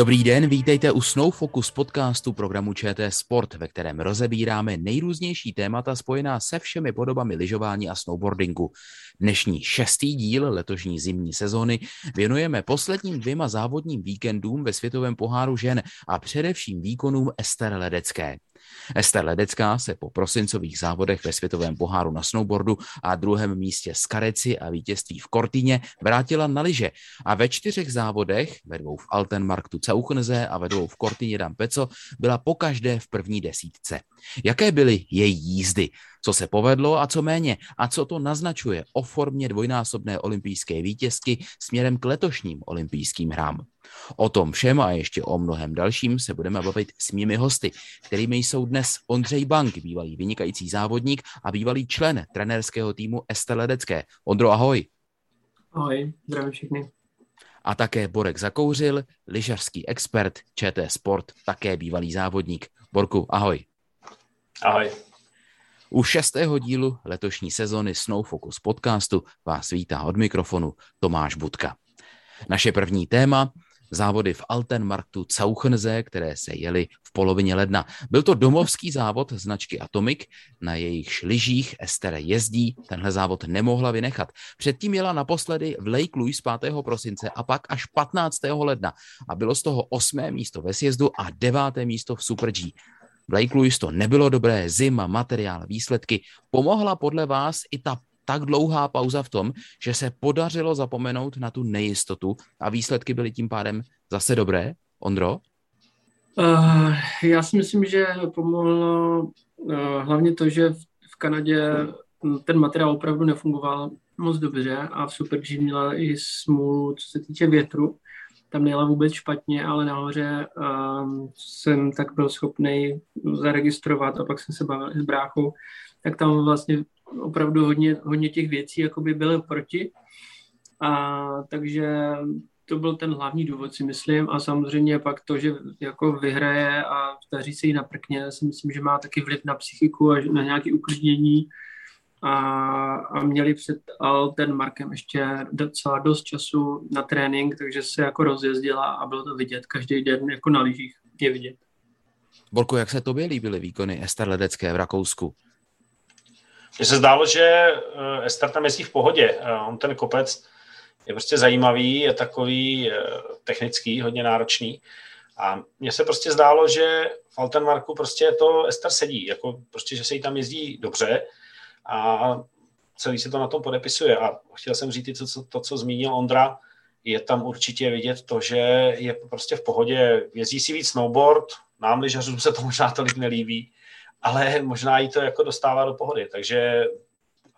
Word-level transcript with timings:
Dobrý 0.00 0.24
den, 0.24 0.48
vítejte 0.48 0.92
u 0.92 1.00
Snow 1.00 1.34
Focus 1.34 1.70
podcastu 1.70 2.32
programu 2.32 2.72
ČT 2.72 3.14
Sport, 3.14 3.54
ve 3.54 3.68
kterém 3.68 4.00
rozebíráme 4.00 4.76
nejrůznější 4.76 5.52
témata 5.52 5.96
spojená 5.96 6.40
se 6.40 6.58
všemi 6.58 6.92
podobami 6.92 7.36
lyžování 7.36 7.88
a 7.88 7.94
snowboardingu. 7.94 8.72
Dnešní 9.20 9.62
šestý 9.62 10.14
díl 10.14 10.52
letošní 10.52 11.00
zimní 11.00 11.32
sezóny 11.32 11.78
věnujeme 12.16 12.62
posledním 12.62 13.20
dvěma 13.20 13.48
závodním 13.48 14.02
víkendům 14.02 14.64
ve 14.64 14.72
světovém 14.72 15.16
poháru 15.16 15.56
žen 15.56 15.82
a 16.08 16.18
především 16.18 16.82
výkonům 16.82 17.30
Ester 17.38 17.72
Ledecké. 17.72 18.36
Ester 18.94 19.24
Ledecká 19.24 19.78
se 19.78 19.94
po 19.94 20.10
prosincových 20.10 20.78
závodech 20.78 21.24
ve 21.24 21.32
světovém 21.32 21.76
poháru 21.76 22.10
na 22.10 22.22
snowboardu 22.22 22.78
a 23.02 23.14
druhém 23.14 23.58
místě 23.58 23.94
z 23.94 24.06
Kareci 24.06 24.58
a 24.58 24.70
vítězství 24.70 25.18
v 25.18 25.26
Kortině 25.26 25.80
vrátila 26.02 26.46
na 26.46 26.62
lyže 26.62 26.90
a 27.24 27.34
ve 27.34 27.48
čtyřech 27.48 27.92
závodech, 27.92 28.58
ve 28.64 28.78
dvou 28.78 28.96
v 28.96 29.06
Altenmarktu 29.10 29.78
Cauchnze 29.78 30.48
a 30.48 30.58
ve 30.58 30.68
dvou 30.68 30.86
v 30.86 30.96
Kortině 30.96 31.38
Dampeco, 31.38 31.88
byla 32.18 32.38
pokaždé 32.38 32.98
v 32.98 33.08
první 33.08 33.40
desítce. 33.40 34.00
Jaké 34.44 34.72
byly 34.72 35.04
její 35.10 35.38
jízdy? 35.38 35.90
Co 36.22 36.32
se 36.32 36.46
povedlo 36.46 37.00
a 37.00 37.06
co 37.06 37.22
méně? 37.22 37.56
A 37.78 37.88
co 37.88 38.04
to 38.04 38.18
naznačuje 38.18 38.84
o 38.92 39.02
formě 39.02 39.48
dvojnásobné 39.48 40.18
olympijské 40.18 40.82
vítězky 40.82 41.44
směrem 41.62 41.96
k 41.96 42.04
letošním 42.04 42.62
olympijským 42.66 43.30
hrám? 43.30 43.60
O 44.16 44.28
tom 44.28 44.52
všem 44.52 44.80
a 44.80 44.90
ještě 44.90 45.22
o 45.22 45.38
mnohem 45.38 45.74
dalším 45.74 46.18
se 46.18 46.34
budeme 46.34 46.62
bavit 46.62 46.92
s 46.98 47.12
mými 47.12 47.36
hosty, 47.36 47.70
kterými 48.06 48.36
jsou 48.36 48.66
dnes 48.66 48.96
Ondřej 49.06 49.44
Bank, 49.44 49.78
bývalý 49.78 50.16
vynikající 50.16 50.68
závodník 50.68 51.22
a 51.44 51.52
bývalý 51.52 51.86
člen 51.86 52.26
trenérského 52.34 52.94
týmu 52.94 53.22
Este 53.28 53.54
Ledecké. 53.54 54.04
Ondro, 54.24 54.50
ahoj. 54.50 54.86
Ahoj, 55.72 56.12
zdravím 56.28 56.50
všechny. 56.50 56.90
A 57.64 57.74
také 57.74 58.08
Borek 58.08 58.38
Zakouřil, 58.38 59.04
lyžařský 59.26 59.88
expert 59.88 60.38
ČT 60.54 60.92
Sport, 60.92 61.32
také 61.46 61.76
bývalý 61.76 62.12
závodník. 62.12 62.66
Borku, 62.92 63.26
ahoj. 63.28 63.64
Ahoj. 64.62 64.90
U 65.92 66.02
šestého 66.02 66.58
dílu 66.58 66.98
letošní 67.04 67.50
sezony 67.50 67.94
Snow 67.94 68.26
Focus 68.26 68.60
podcastu 68.60 69.22
vás 69.46 69.70
vítá 69.70 70.02
od 70.02 70.16
mikrofonu 70.16 70.72
Tomáš 70.98 71.34
Budka. 71.34 71.76
Naše 72.48 72.72
první 72.72 73.06
téma 73.06 73.52
závody 73.90 74.34
v 74.34 74.42
Altenmarktu 74.48 75.24
Cauchnze, 75.24 76.02
které 76.02 76.36
se 76.36 76.56
jeli 76.56 76.86
v 77.06 77.12
polovině 77.12 77.54
ledna. 77.54 77.86
Byl 78.10 78.22
to 78.22 78.34
domovský 78.34 78.90
závod 78.90 79.32
značky 79.32 79.80
Atomic, 79.80 80.18
na 80.60 80.74
jejichž 80.74 81.22
lyžích 81.22 81.74
Estere 81.80 82.20
jezdí, 82.20 82.76
tenhle 82.88 83.12
závod 83.12 83.44
nemohla 83.44 83.90
vynechat. 83.90 84.28
Předtím 84.58 84.94
jela 84.94 85.12
naposledy 85.12 85.76
v 85.80 85.86
Lake 85.86 86.16
Louise 86.16 86.42
5. 86.60 86.74
prosince 86.84 87.30
a 87.30 87.42
pak 87.42 87.66
až 87.68 87.86
15. 87.86 88.38
ledna 88.42 88.92
a 89.28 89.34
bylo 89.34 89.54
z 89.54 89.62
toho 89.62 89.82
osmé 89.82 90.30
místo 90.30 90.62
ve 90.62 90.74
sjezdu 90.74 91.20
a 91.20 91.26
deváté 91.30 91.86
místo 91.86 92.16
v 92.16 92.24
Super 92.24 92.52
G. 92.52 92.72
Blake 93.30 93.58
Lewis 93.58 93.78
to 93.78 93.90
nebylo 93.90 94.28
dobré, 94.28 94.68
zima, 94.68 95.06
materiál, 95.06 95.62
výsledky. 95.66 96.22
Pomohla 96.50 96.96
podle 96.96 97.26
vás 97.26 97.62
i 97.70 97.78
ta 97.78 97.96
tak 98.24 98.42
dlouhá 98.42 98.88
pauza 98.88 99.22
v 99.22 99.28
tom, 99.28 99.52
že 99.82 99.94
se 99.94 100.10
podařilo 100.20 100.74
zapomenout 100.74 101.36
na 101.36 101.50
tu 101.50 101.62
nejistotu 101.62 102.36
a 102.60 102.70
výsledky 102.70 103.14
byly 103.14 103.32
tím 103.32 103.48
pádem 103.48 103.82
zase 104.10 104.36
dobré? 104.36 104.72
Ondro? 105.00 105.38
Uh, 106.38 106.94
já 107.22 107.42
si 107.42 107.56
myslím, 107.56 107.84
že 107.84 108.06
pomohlo 108.34 109.22
uh, 109.56 109.74
hlavně 110.02 110.34
to, 110.34 110.48
že 110.48 110.68
v, 110.70 110.78
v 111.12 111.16
Kanadě 111.18 111.70
ten 112.44 112.58
materiál 112.58 112.90
opravdu 112.90 113.24
nefungoval 113.24 113.90
moc 114.18 114.38
dobře 114.38 114.76
a 114.76 115.06
v 115.06 115.14
Super 115.14 115.40
G 115.40 115.58
měla 115.58 115.94
i 115.94 116.16
smůlu, 116.18 116.94
co 116.94 117.08
se 117.08 117.20
týče 117.26 117.46
větru. 117.46 117.96
Tam 118.50 118.64
nejela 118.64 118.84
vůbec 118.84 119.12
špatně, 119.12 119.64
ale 119.64 119.84
nahoře 119.84 120.46
uh, 120.56 121.28
jsem 121.34 121.92
tak 121.92 122.14
byl 122.14 122.28
schopný 122.28 123.00
zaregistrovat 123.32 124.20
a 124.20 124.24
pak 124.24 124.40
jsem 124.40 124.54
se 124.54 124.64
bavil 124.64 124.92
s 124.94 125.04
bráchou, 125.04 125.52
tak 126.02 126.16
tam 126.16 126.44
vlastně 126.44 126.84
opravdu 127.20 127.64
hodně, 127.64 127.96
hodně 128.02 128.28
těch 128.28 128.48
věcí 128.48 128.80
jakoby 128.80 129.14
byly 129.14 129.42
proti. 129.42 129.92
A 130.80 131.42
takže 131.48 132.16
to 132.64 132.78
byl 132.78 132.96
ten 132.96 133.14
hlavní 133.14 133.44
důvod, 133.44 133.74
si 133.74 133.84
myslím. 133.84 134.30
A 134.30 134.40
samozřejmě 134.40 134.98
pak 134.98 135.20
to, 135.20 135.38
že 135.38 135.52
jako 135.80 136.12
vyhraje 136.12 136.84
a 136.84 137.16
daří 137.32 137.52
se 137.52 137.66
jí 137.66 137.72
na 137.72 137.82
prkně, 137.82 138.32
si 138.32 138.44
myslím, 138.44 138.70
že 138.70 138.80
má 138.80 138.98
taky 138.98 139.20
vliv 139.20 139.40
na 139.44 139.54
psychiku 139.54 140.10
a 140.10 140.20
na 140.32 140.42
nějaké 140.42 140.72
uklidnění. 140.72 141.48
A, 142.22 142.34
a 142.94 143.20
měli 143.20 143.54
před 143.54 143.78
ten 144.36 144.52
Markem 144.52 144.90
ještě 144.90 145.26
docela 145.52 145.98
dost 145.98 146.22
času 146.22 146.88
na 146.90 147.02
trénink, 147.02 147.58
takže 147.58 147.82
se 147.82 148.02
jako 148.02 148.24
rozjezdila 148.24 148.84
a 148.84 149.06
bylo 149.06 149.24
to 149.24 149.34
vidět 149.34 149.66
každý 149.66 150.04
den 150.04 150.30
jako 150.30 150.50
na 150.50 150.62
lyžích 150.62 150.96
je 151.20 151.32
vidět. 151.32 151.56
Borko, 152.52 152.76
jak 152.76 152.90
se 152.90 153.00
tobě 153.00 153.26
líbily 153.26 153.58
výkony 153.58 154.04
Ester 154.04 154.28
Ledecké 154.28 154.72
v 154.72 154.76
Rakousku? 154.76 155.34
Mně 156.78 156.86
se 156.86 156.96
zdálo, 156.96 157.26
že 157.26 157.42
eh, 157.44 158.24
Ester 158.24 158.50
tam 158.50 158.64
jezdí 158.64 158.84
v 158.84 158.92
pohodě. 158.92 159.38
Eh, 159.40 159.52
on 159.68 159.78
ten 159.78 159.94
kopec 159.94 160.44
je 161.06 161.14
prostě 161.14 161.38
zajímavý, 161.38 162.00
je 162.00 162.14
takový 162.14 162.92
eh, 162.92 162.96
technický, 163.44 164.00
hodně 164.00 164.22
náročný. 164.22 164.80
A 165.36 165.62
mně 165.80 165.92
se 165.92 166.04
prostě 166.04 166.32
zdálo, 166.32 166.68
že 166.68 167.10
v 167.30 167.38
Altenmarku 167.38 167.94
prostě 167.94 168.32
to 168.32 168.64
Ester 168.64 168.90
sedí, 168.90 169.26
jako 169.26 169.60
prostě, 169.70 169.96
že 169.96 170.04
se 170.04 170.14
jí 170.14 170.20
tam 170.20 170.36
jezdí 170.36 170.78
dobře 170.78 171.22
a 171.90 172.44
celý 172.96 173.18
se 173.18 173.30
to 173.30 173.38
na 173.38 173.46
tom 173.46 173.62
podepisuje. 173.62 174.16
A 174.16 174.40
chtěl 174.54 174.74
jsem 174.74 174.90
říct 174.90 175.18
to, 175.18 175.26
co, 175.26 175.42
to, 175.42 175.60
co 175.60 175.76
zmínil 175.76 176.14
Ondra, 176.14 176.58
je 177.04 177.20
tam 177.20 177.42
určitě 177.42 177.90
vidět 177.90 178.22
to, 178.22 178.40
že 178.40 178.56
je 178.98 179.14
prostě 179.30 179.56
v 179.56 179.64
pohodě, 179.64 180.28
jezdí 180.34 180.60
si 180.60 180.72
víc 180.72 180.88
snowboard, 180.88 181.46
nám 181.80 182.00
lyžařům 182.00 182.40
se 182.40 182.52
to 182.52 182.62
možná 182.62 182.90
tolik 182.90 183.16
nelíbí, 183.16 183.72
ale 184.22 184.62
možná 184.62 184.98
jí 184.98 185.08
to 185.08 185.20
jako 185.20 185.42
dostává 185.42 185.84
do 185.84 185.94
pohody, 185.94 186.28
takže 186.32 186.84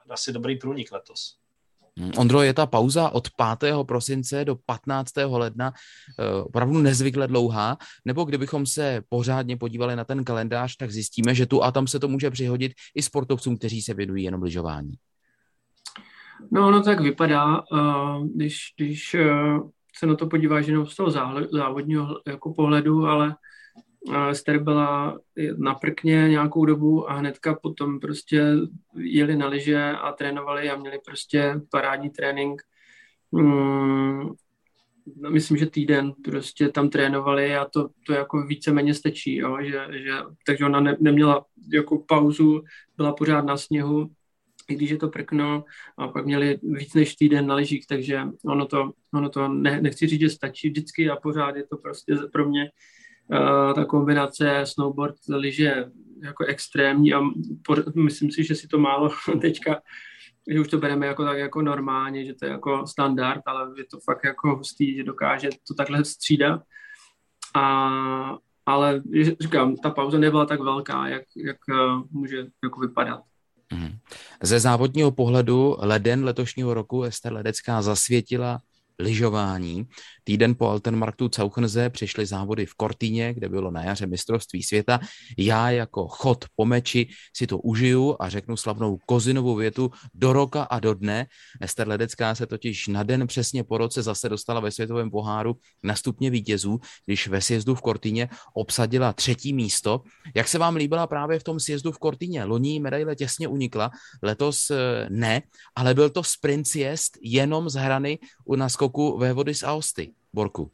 asi 0.09 0.33
dobrý 0.33 0.59
průnik 0.59 0.93
letos. 0.93 1.42
Hmm, 1.99 2.11
Ondro, 2.17 2.43
je 2.43 2.55
ta 2.55 2.67
pauza 2.67 3.09
od 3.09 3.29
5. 3.61 3.75
prosince 3.87 4.45
do 4.45 4.57
15. 4.67 5.13
ledna 5.17 5.73
eh, 6.19 6.43
opravdu 6.43 6.79
nezvykle 6.79 7.29
dlouhá, 7.29 7.79
nebo 8.05 8.25
kdybychom 8.25 8.67
se 8.67 9.03
pořádně 9.09 9.57
podívali 9.57 9.97
na 9.97 10.05
ten 10.05 10.25
kalendář, 10.25 10.77
tak 10.77 10.91
zjistíme, 10.91 11.35
že 11.35 11.47
tu 11.47 11.63
a 11.65 11.73
tam 11.73 11.87
se 11.87 12.01
to 12.01 12.09
může 12.09 12.31
přihodit 12.31 12.73
i 12.95 13.03
sportovcům, 13.03 13.59
kteří 13.59 13.83
se 13.83 13.95
věnují 13.95 14.25
jenom 14.25 14.43
lyžování. 14.43 14.93
No, 16.51 16.69
ono 16.69 16.83
tak 16.83 17.01
vypadá, 17.01 17.59
eh, 17.59 18.27
když, 18.35 18.59
když 18.77 19.15
eh, 19.15 19.29
se 19.99 20.07
na 20.07 20.15
to 20.15 20.27
podíváš 20.27 20.67
jenom 20.67 20.87
z 20.87 20.97
toho 20.97 21.11
závodního 21.53 22.21
jako 22.27 22.55
pohledu, 22.55 23.07
ale 23.07 23.35
Ester 24.31 24.59
byla 24.59 25.19
na 25.57 25.75
prkně 25.75 26.29
nějakou 26.29 26.65
dobu 26.65 27.11
a 27.11 27.15
hnedka 27.15 27.55
potom 27.55 28.01
prostě 28.01 28.45
jeli 28.97 29.37
na 29.37 29.49
lyže 29.49 29.83
a 29.83 30.13
trénovali 30.13 30.71
a 30.71 30.77
měli 30.77 30.99
prostě 31.07 31.61
parádní 31.71 32.11
trénink. 32.11 32.63
Hmm, 33.33 34.31
myslím, 35.29 35.57
že 35.57 35.67
týden 35.67 36.13
prostě 36.25 36.69
tam 36.69 36.89
trénovali 36.89 37.57
a 37.57 37.65
to, 37.65 37.89
to 38.07 38.13
jako 38.13 38.43
víceméně 38.43 38.95
stačí, 38.95 39.37
jo? 39.37 39.59
Že, 39.61 39.87
že, 39.91 40.13
takže 40.47 40.65
ona 40.65 40.81
ne, 40.81 40.97
neměla 41.01 41.45
jako 41.73 41.99
pauzu, 41.99 42.63
byla 42.97 43.13
pořád 43.13 43.45
na 43.45 43.57
sněhu, 43.57 44.11
i 44.69 44.75
když 44.75 44.91
je 44.91 44.97
to 44.97 45.09
prkno 45.09 45.65
a 45.99 46.09
pak 46.09 46.27
měli 46.27 46.59
víc 46.63 46.95
než 46.95 47.17
týden 47.17 47.47
na 47.47 47.55
lyžích, 47.55 47.87
takže 47.87 48.21
ono 48.45 48.67
to, 48.67 48.93
ono 49.15 49.29
to 49.29 49.49
ne, 49.49 49.81
nechci 49.81 50.07
říct, 50.07 50.21
že 50.21 50.31
stačí 50.31 50.69
vždycky 50.69 51.11
a 51.11 51.17
pořád 51.17 51.57
je 51.57 51.67
to 51.67 51.77
prostě 51.77 52.15
pro 52.33 52.49
mě 52.49 52.63
uh, 52.63 52.69
ta 53.75 53.85
kombinace 53.85 54.61
snowboard, 54.65 55.15
lyže 55.29 55.85
jako 56.23 56.45
extrémní 56.45 57.15
a 57.15 57.21
myslím 57.95 58.31
si, 58.31 58.45
že 58.45 58.55
si 58.55 58.69
to 58.69 58.79
málo 58.79 59.11
teďka, 59.41 59.81
že 60.51 60.61
už 60.61 60.69
to 60.69 60.79
bereme 60.79 61.07
jako 61.07 61.25
tak 61.25 61.39
jako 61.39 61.63
normálně, 61.63 62.25
že 62.25 62.35
to 62.35 62.45
je 62.45 62.51
jako 62.51 62.87
standard, 62.87 63.43
ale 63.47 63.71
je 63.77 63.85
to 63.85 63.99
fakt 64.05 64.25
jako 64.25 64.57
hustý, 64.57 64.97
že 64.97 65.05
dokáže 65.05 65.49
to 65.69 65.75
takhle 65.75 66.05
střídat. 66.05 66.61
A, 67.55 68.37
ale 68.67 69.03
říkám, 69.41 69.77
ta 69.77 69.91
pauza 69.91 70.19
nebyla 70.19 70.47
tak 70.47 70.61
velká, 70.61 71.09
jak, 71.09 71.23
jak 71.37 71.57
uh, 71.69 72.03
může 72.11 72.47
jako 72.65 72.81
vypadat. 72.81 73.21
Mhm. 73.73 73.99
Ze 74.43 74.61
závodního 74.61 75.11
pohledu 75.11 75.77
leden 75.79 76.25
letošního 76.25 76.75
roku 76.75 77.03
Ester 77.03 77.33
Ledecká 77.33 77.83
zasvětila 77.83 78.61
lyžování. 78.99 79.87
Týden 80.25 80.55
po 80.55 80.69
Altenmarktu 80.69 81.29
Cauchnze 81.29 81.91
přišly 81.91 82.27
závody 82.27 82.67
v 82.67 82.75
Kortíně, 82.75 83.35
kde 83.35 83.49
bylo 83.49 83.71
na 83.71 83.85
jaře 83.85 84.07
mistrovství 84.07 84.63
světa. 84.63 85.01
Já 85.39 85.71
jako 85.71 86.09
chod 86.09 86.45
po 86.57 86.65
meči 86.65 87.09
si 87.37 87.47
to 87.47 87.59
užiju 87.59 88.17
a 88.21 88.29
řeknu 88.29 88.57
slavnou 88.57 88.99
kozinovou 89.07 89.55
větu 89.55 89.91
do 90.15 90.33
roka 90.33 90.63
a 90.63 90.81
do 90.81 90.95
dne. 90.95 91.27
Ester 91.61 91.89
Ledecká 91.89 92.35
se 92.35 92.47
totiž 92.47 92.89
na 92.89 93.03
den 93.03 93.27
přesně 93.27 93.65
po 93.65 93.79
roce 93.79 94.03
zase 94.03 94.29
dostala 94.29 94.61
ve 94.61 94.71
světovém 94.71 95.11
poháru 95.11 95.57
na 95.83 95.95
stupně 95.95 96.31
vítězů, 96.31 96.81
když 97.07 97.29
ve 97.29 97.41
sjezdu 97.41 97.75
v 97.75 97.81
Kortíně 97.81 98.29
obsadila 98.55 99.13
třetí 99.13 99.53
místo. 99.53 100.03
Jak 100.35 100.49
se 100.49 100.59
vám 100.59 100.77
líbila 100.77 101.07
právě 101.07 101.39
v 101.39 101.45
tom 101.45 101.61
sjezdu 101.61 101.93
v 101.93 101.99
Kortíně? 101.99 102.45
Loní 102.45 102.81
medaile 102.81 103.17
těsně 103.17 103.49
unikla, 103.49 103.91
letos 104.23 104.71
eh, 104.71 105.07
ne, 105.11 105.43
ale 105.77 105.95
byl 105.95 106.11
to 106.11 106.23
sprint 106.23 106.69
sjezd 106.69 107.19
jenom 107.23 107.69
z 107.69 107.75
hrany 107.75 108.19
u 108.45 108.57
naskoku 108.57 108.92
vody 109.33 109.55
z 109.55 109.63
Aosty. 109.63 110.13
Borku? 110.33 110.71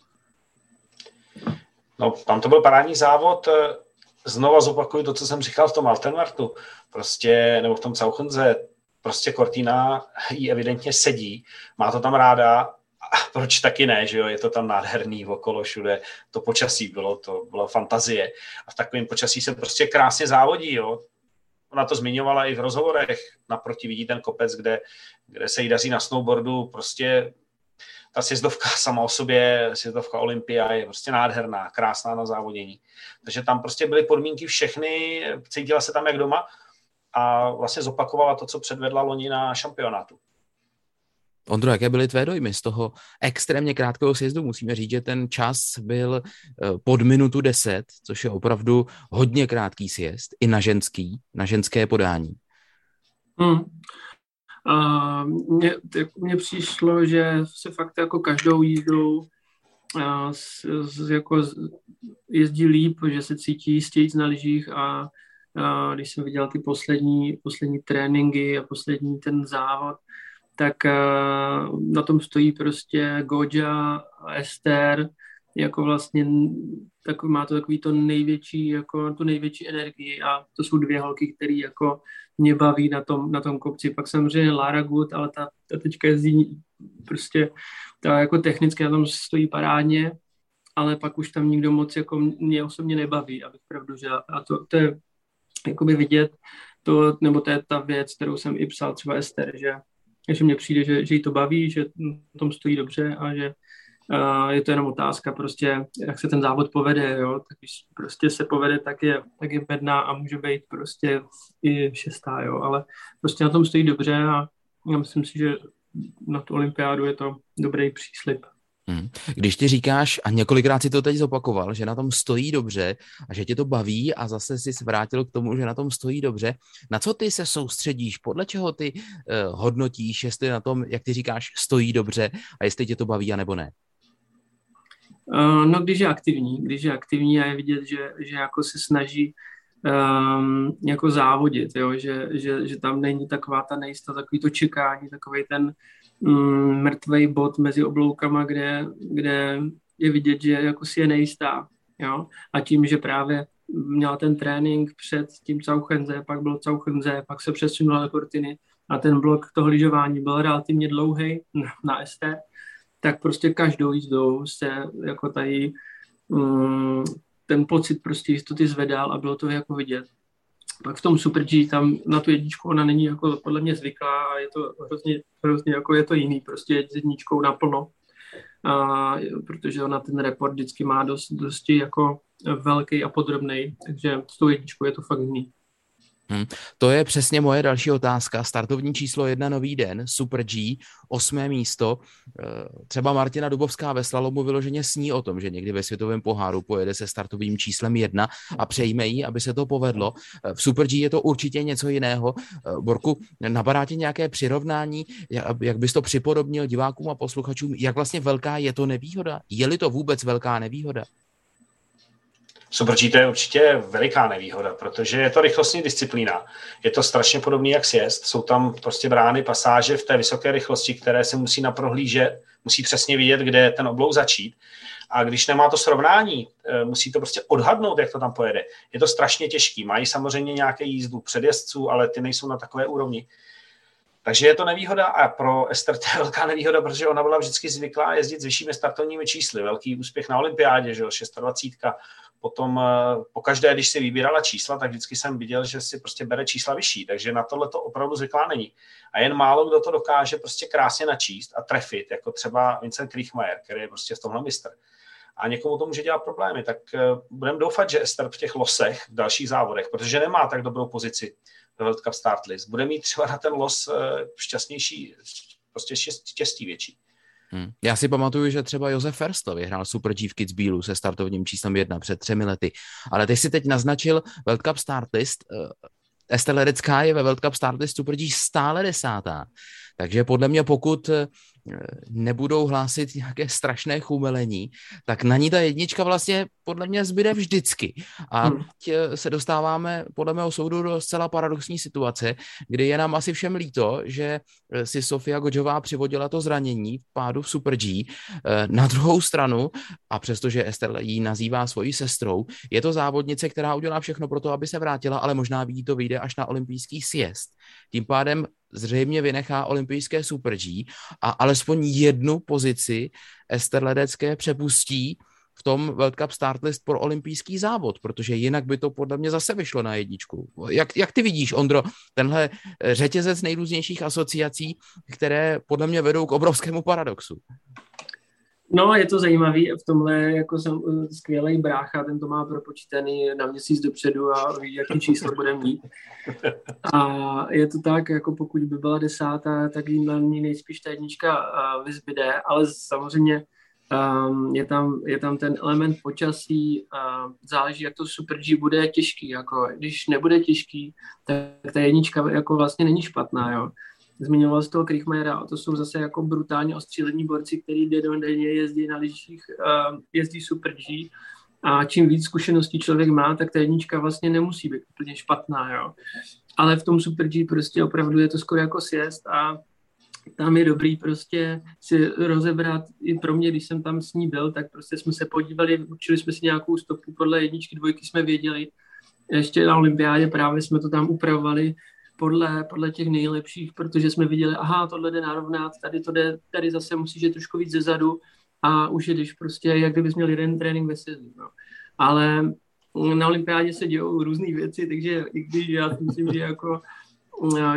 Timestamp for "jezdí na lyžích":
358.48-359.42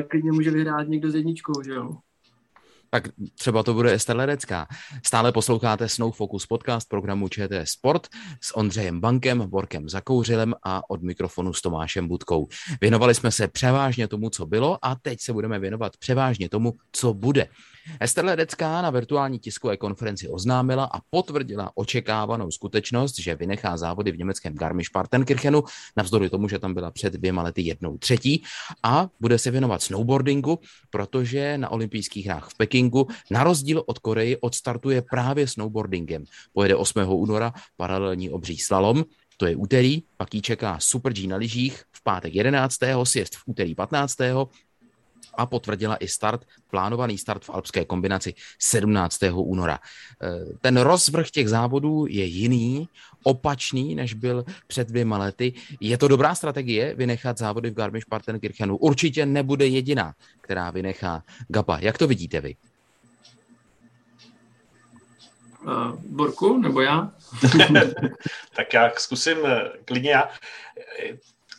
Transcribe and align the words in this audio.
klidně 0.07 0.31
může 0.31 0.51
vyhrát 0.51 0.87
někdo 0.87 1.11
s 1.11 1.15
jedničkou, 1.15 1.63
že 1.63 1.71
jo 1.71 1.97
tak 2.91 3.07
třeba 3.39 3.63
to 3.63 3.73
bude 3.73 3.93
Ester 3.93 4.15
Ledecká. 4.15 4.67
Stále 5.05 5.31
posloucháte 5.31 5.89
Snow 5.89 6.13
Focus 6.13 6.45
podcast 6.45 6.89
programu 6.89 7.27
ČT 7.27 7.67
Sport 7.67 8.07
s 8.41 8.57
Ondřejem 8.57 8.99
Bankem, 8.99 9.49
Borkem 9.49 9.89
Zakouřilem 9.89 10.53
a 10.63 10.89
od 10.89 11.03
mikrofonu 11.03 11.53
s 11.53 11.61
Tomášem 11.61 12.07
Budkou. 12.07 12.47
Věnovali 12.81 13.15
jsme 13.15 13.31
se 13.31 13.47
převážně 13.47 14.07
tomu, 14.07 14.29
co 14.29 14.45
bylo 14.45 14.85
a 14.85 14.95
teď 14.95 15.21
se 15.21 15.33
budeme 15.33 15.59
věnovat 15.59 15.97
převážně 15.97 16.49
tomu, 16.49 16.73
co 16.91 17.13
bude. 17.13 17.47
Ester 17.99 18.25
Ledecká 18.25 18.81
na 18.81 18.89
virtuální 18.89 19.39
tiskové 19.39 19.77
konferenci 19.77 20.29
oznámila 20.29 20.83
a 20.83 20.99
potvrdila 21.09 21.71
očekávanou 21.75 22.51
skutečnost, 22.51 23.19
že 23.19 23.35
vynechá 23.35 23.77
závody 23.77 24.11
v 24.11 24.17
německém 24.17 24.55
Garmisch-Partenkirchenu, 24.55 25.63
navzdory 25.97 26.29
tomu, 26.29 26.47
že 26.47 26.59
tam 26.59 26.73
byla 26.73 26.91
před 26.91 27.13
dvěma 27.13 27.43
lety 27.43 27.61
jednou 27.61 27.97
třetí 27.97 28.43
a 28.83 29.09
bude 29.19 29.37
se 29.37 29.51
věnovat 29.51 29.81
snowboardingu, 29.81 30.59
protože 30.89 31.57
na 31.57 31.69
olympijských 31.69 32.25
hrách 32.25 32.49
v 32.49 32.57
Pekingu 32.57 33.07
na 33.31 33.43
rozdíl 33.43 33.83
od 33.85 33.99
Koreji 33.99 34.37
odstartuje 34.37 35.01
právě 35.01 35.47
snowboardingem. 35.47 36.23
Pojede 36.53 36.75
8. 36.75 37.01
února 37.07 37.53
paralelní 37.77 38.29
obří 38.29 38.57
slalom, 38.57 39.05
to 39.37 39.45
je 39.45 39.55
úterý, 39.55 40.03
pak 40.17 40.33
jí 40.33 40.41
čeká 40.41 40.79
Super 40.79 41.13
G 41.13 41.27
na 41.27 41.37
lyžích 41.37 41.83
v 41.91 42.03
pátek 42.03 42.35
11. 42.35 42.77
sjezd 43.03 43.35
v 43.35 43.43
úterý 43.45 43.75
15 43.75 44.17
a 45.33 45.45
potvrdila 45.45 45.95
i 45.95 46.07
start, 46.07 46.45
plánovaný 46.69 47.17
start 47.17 47.45
v 47.45 47.49
alpské 47.49 47.85
kombinaci 47.85 48.33
17. 48.59 49.17
února. 49.33 49.79
E, 50.21 50.57
ten 50.61 50.77
rozvrh 50.77 51.29
těch 51.29 51.49
závodů 51.49 52.05
je 52.09 52.25
jiný, 52.25 52.87
opačný, 53.23 53.95
než 53.95 54.13
byl 54.13 54.45
před 54.67 54.87
dvěma 54.87 55.17
lety. 55.17 55.53
Je 55.79 55.97
to 55.97 56.07
dobrá 56.07 56.35
strategie 56.35 56.95
vynechat 56.95 57.37
závody 57.37 57.69
v 57.69 57.73
Garmisch-Partenkirchenu? 57.73 58.77
Určitě 58.77 59.25
nebude 59.25 59.67
jediná, 59.67 60.13
která 60.41 60.71
vynechá 60.71 61.23
Gapa. 61.47 61.79
Jak 61.79 61.97
to 61.97 62.07
vidíte 62.07 62.41
vy? 62.41 62.55
Uh, 65.65 65.95
Borku, 66.05 66.57
nebo 66.57 66.81
já? 66.81 67.11
tak 68.55 68.73
já 68.73 68.91
zkusím 68.97 69.37
eh, 69.45 69.69
klidně 69.85 70.11
já 70.11 70.29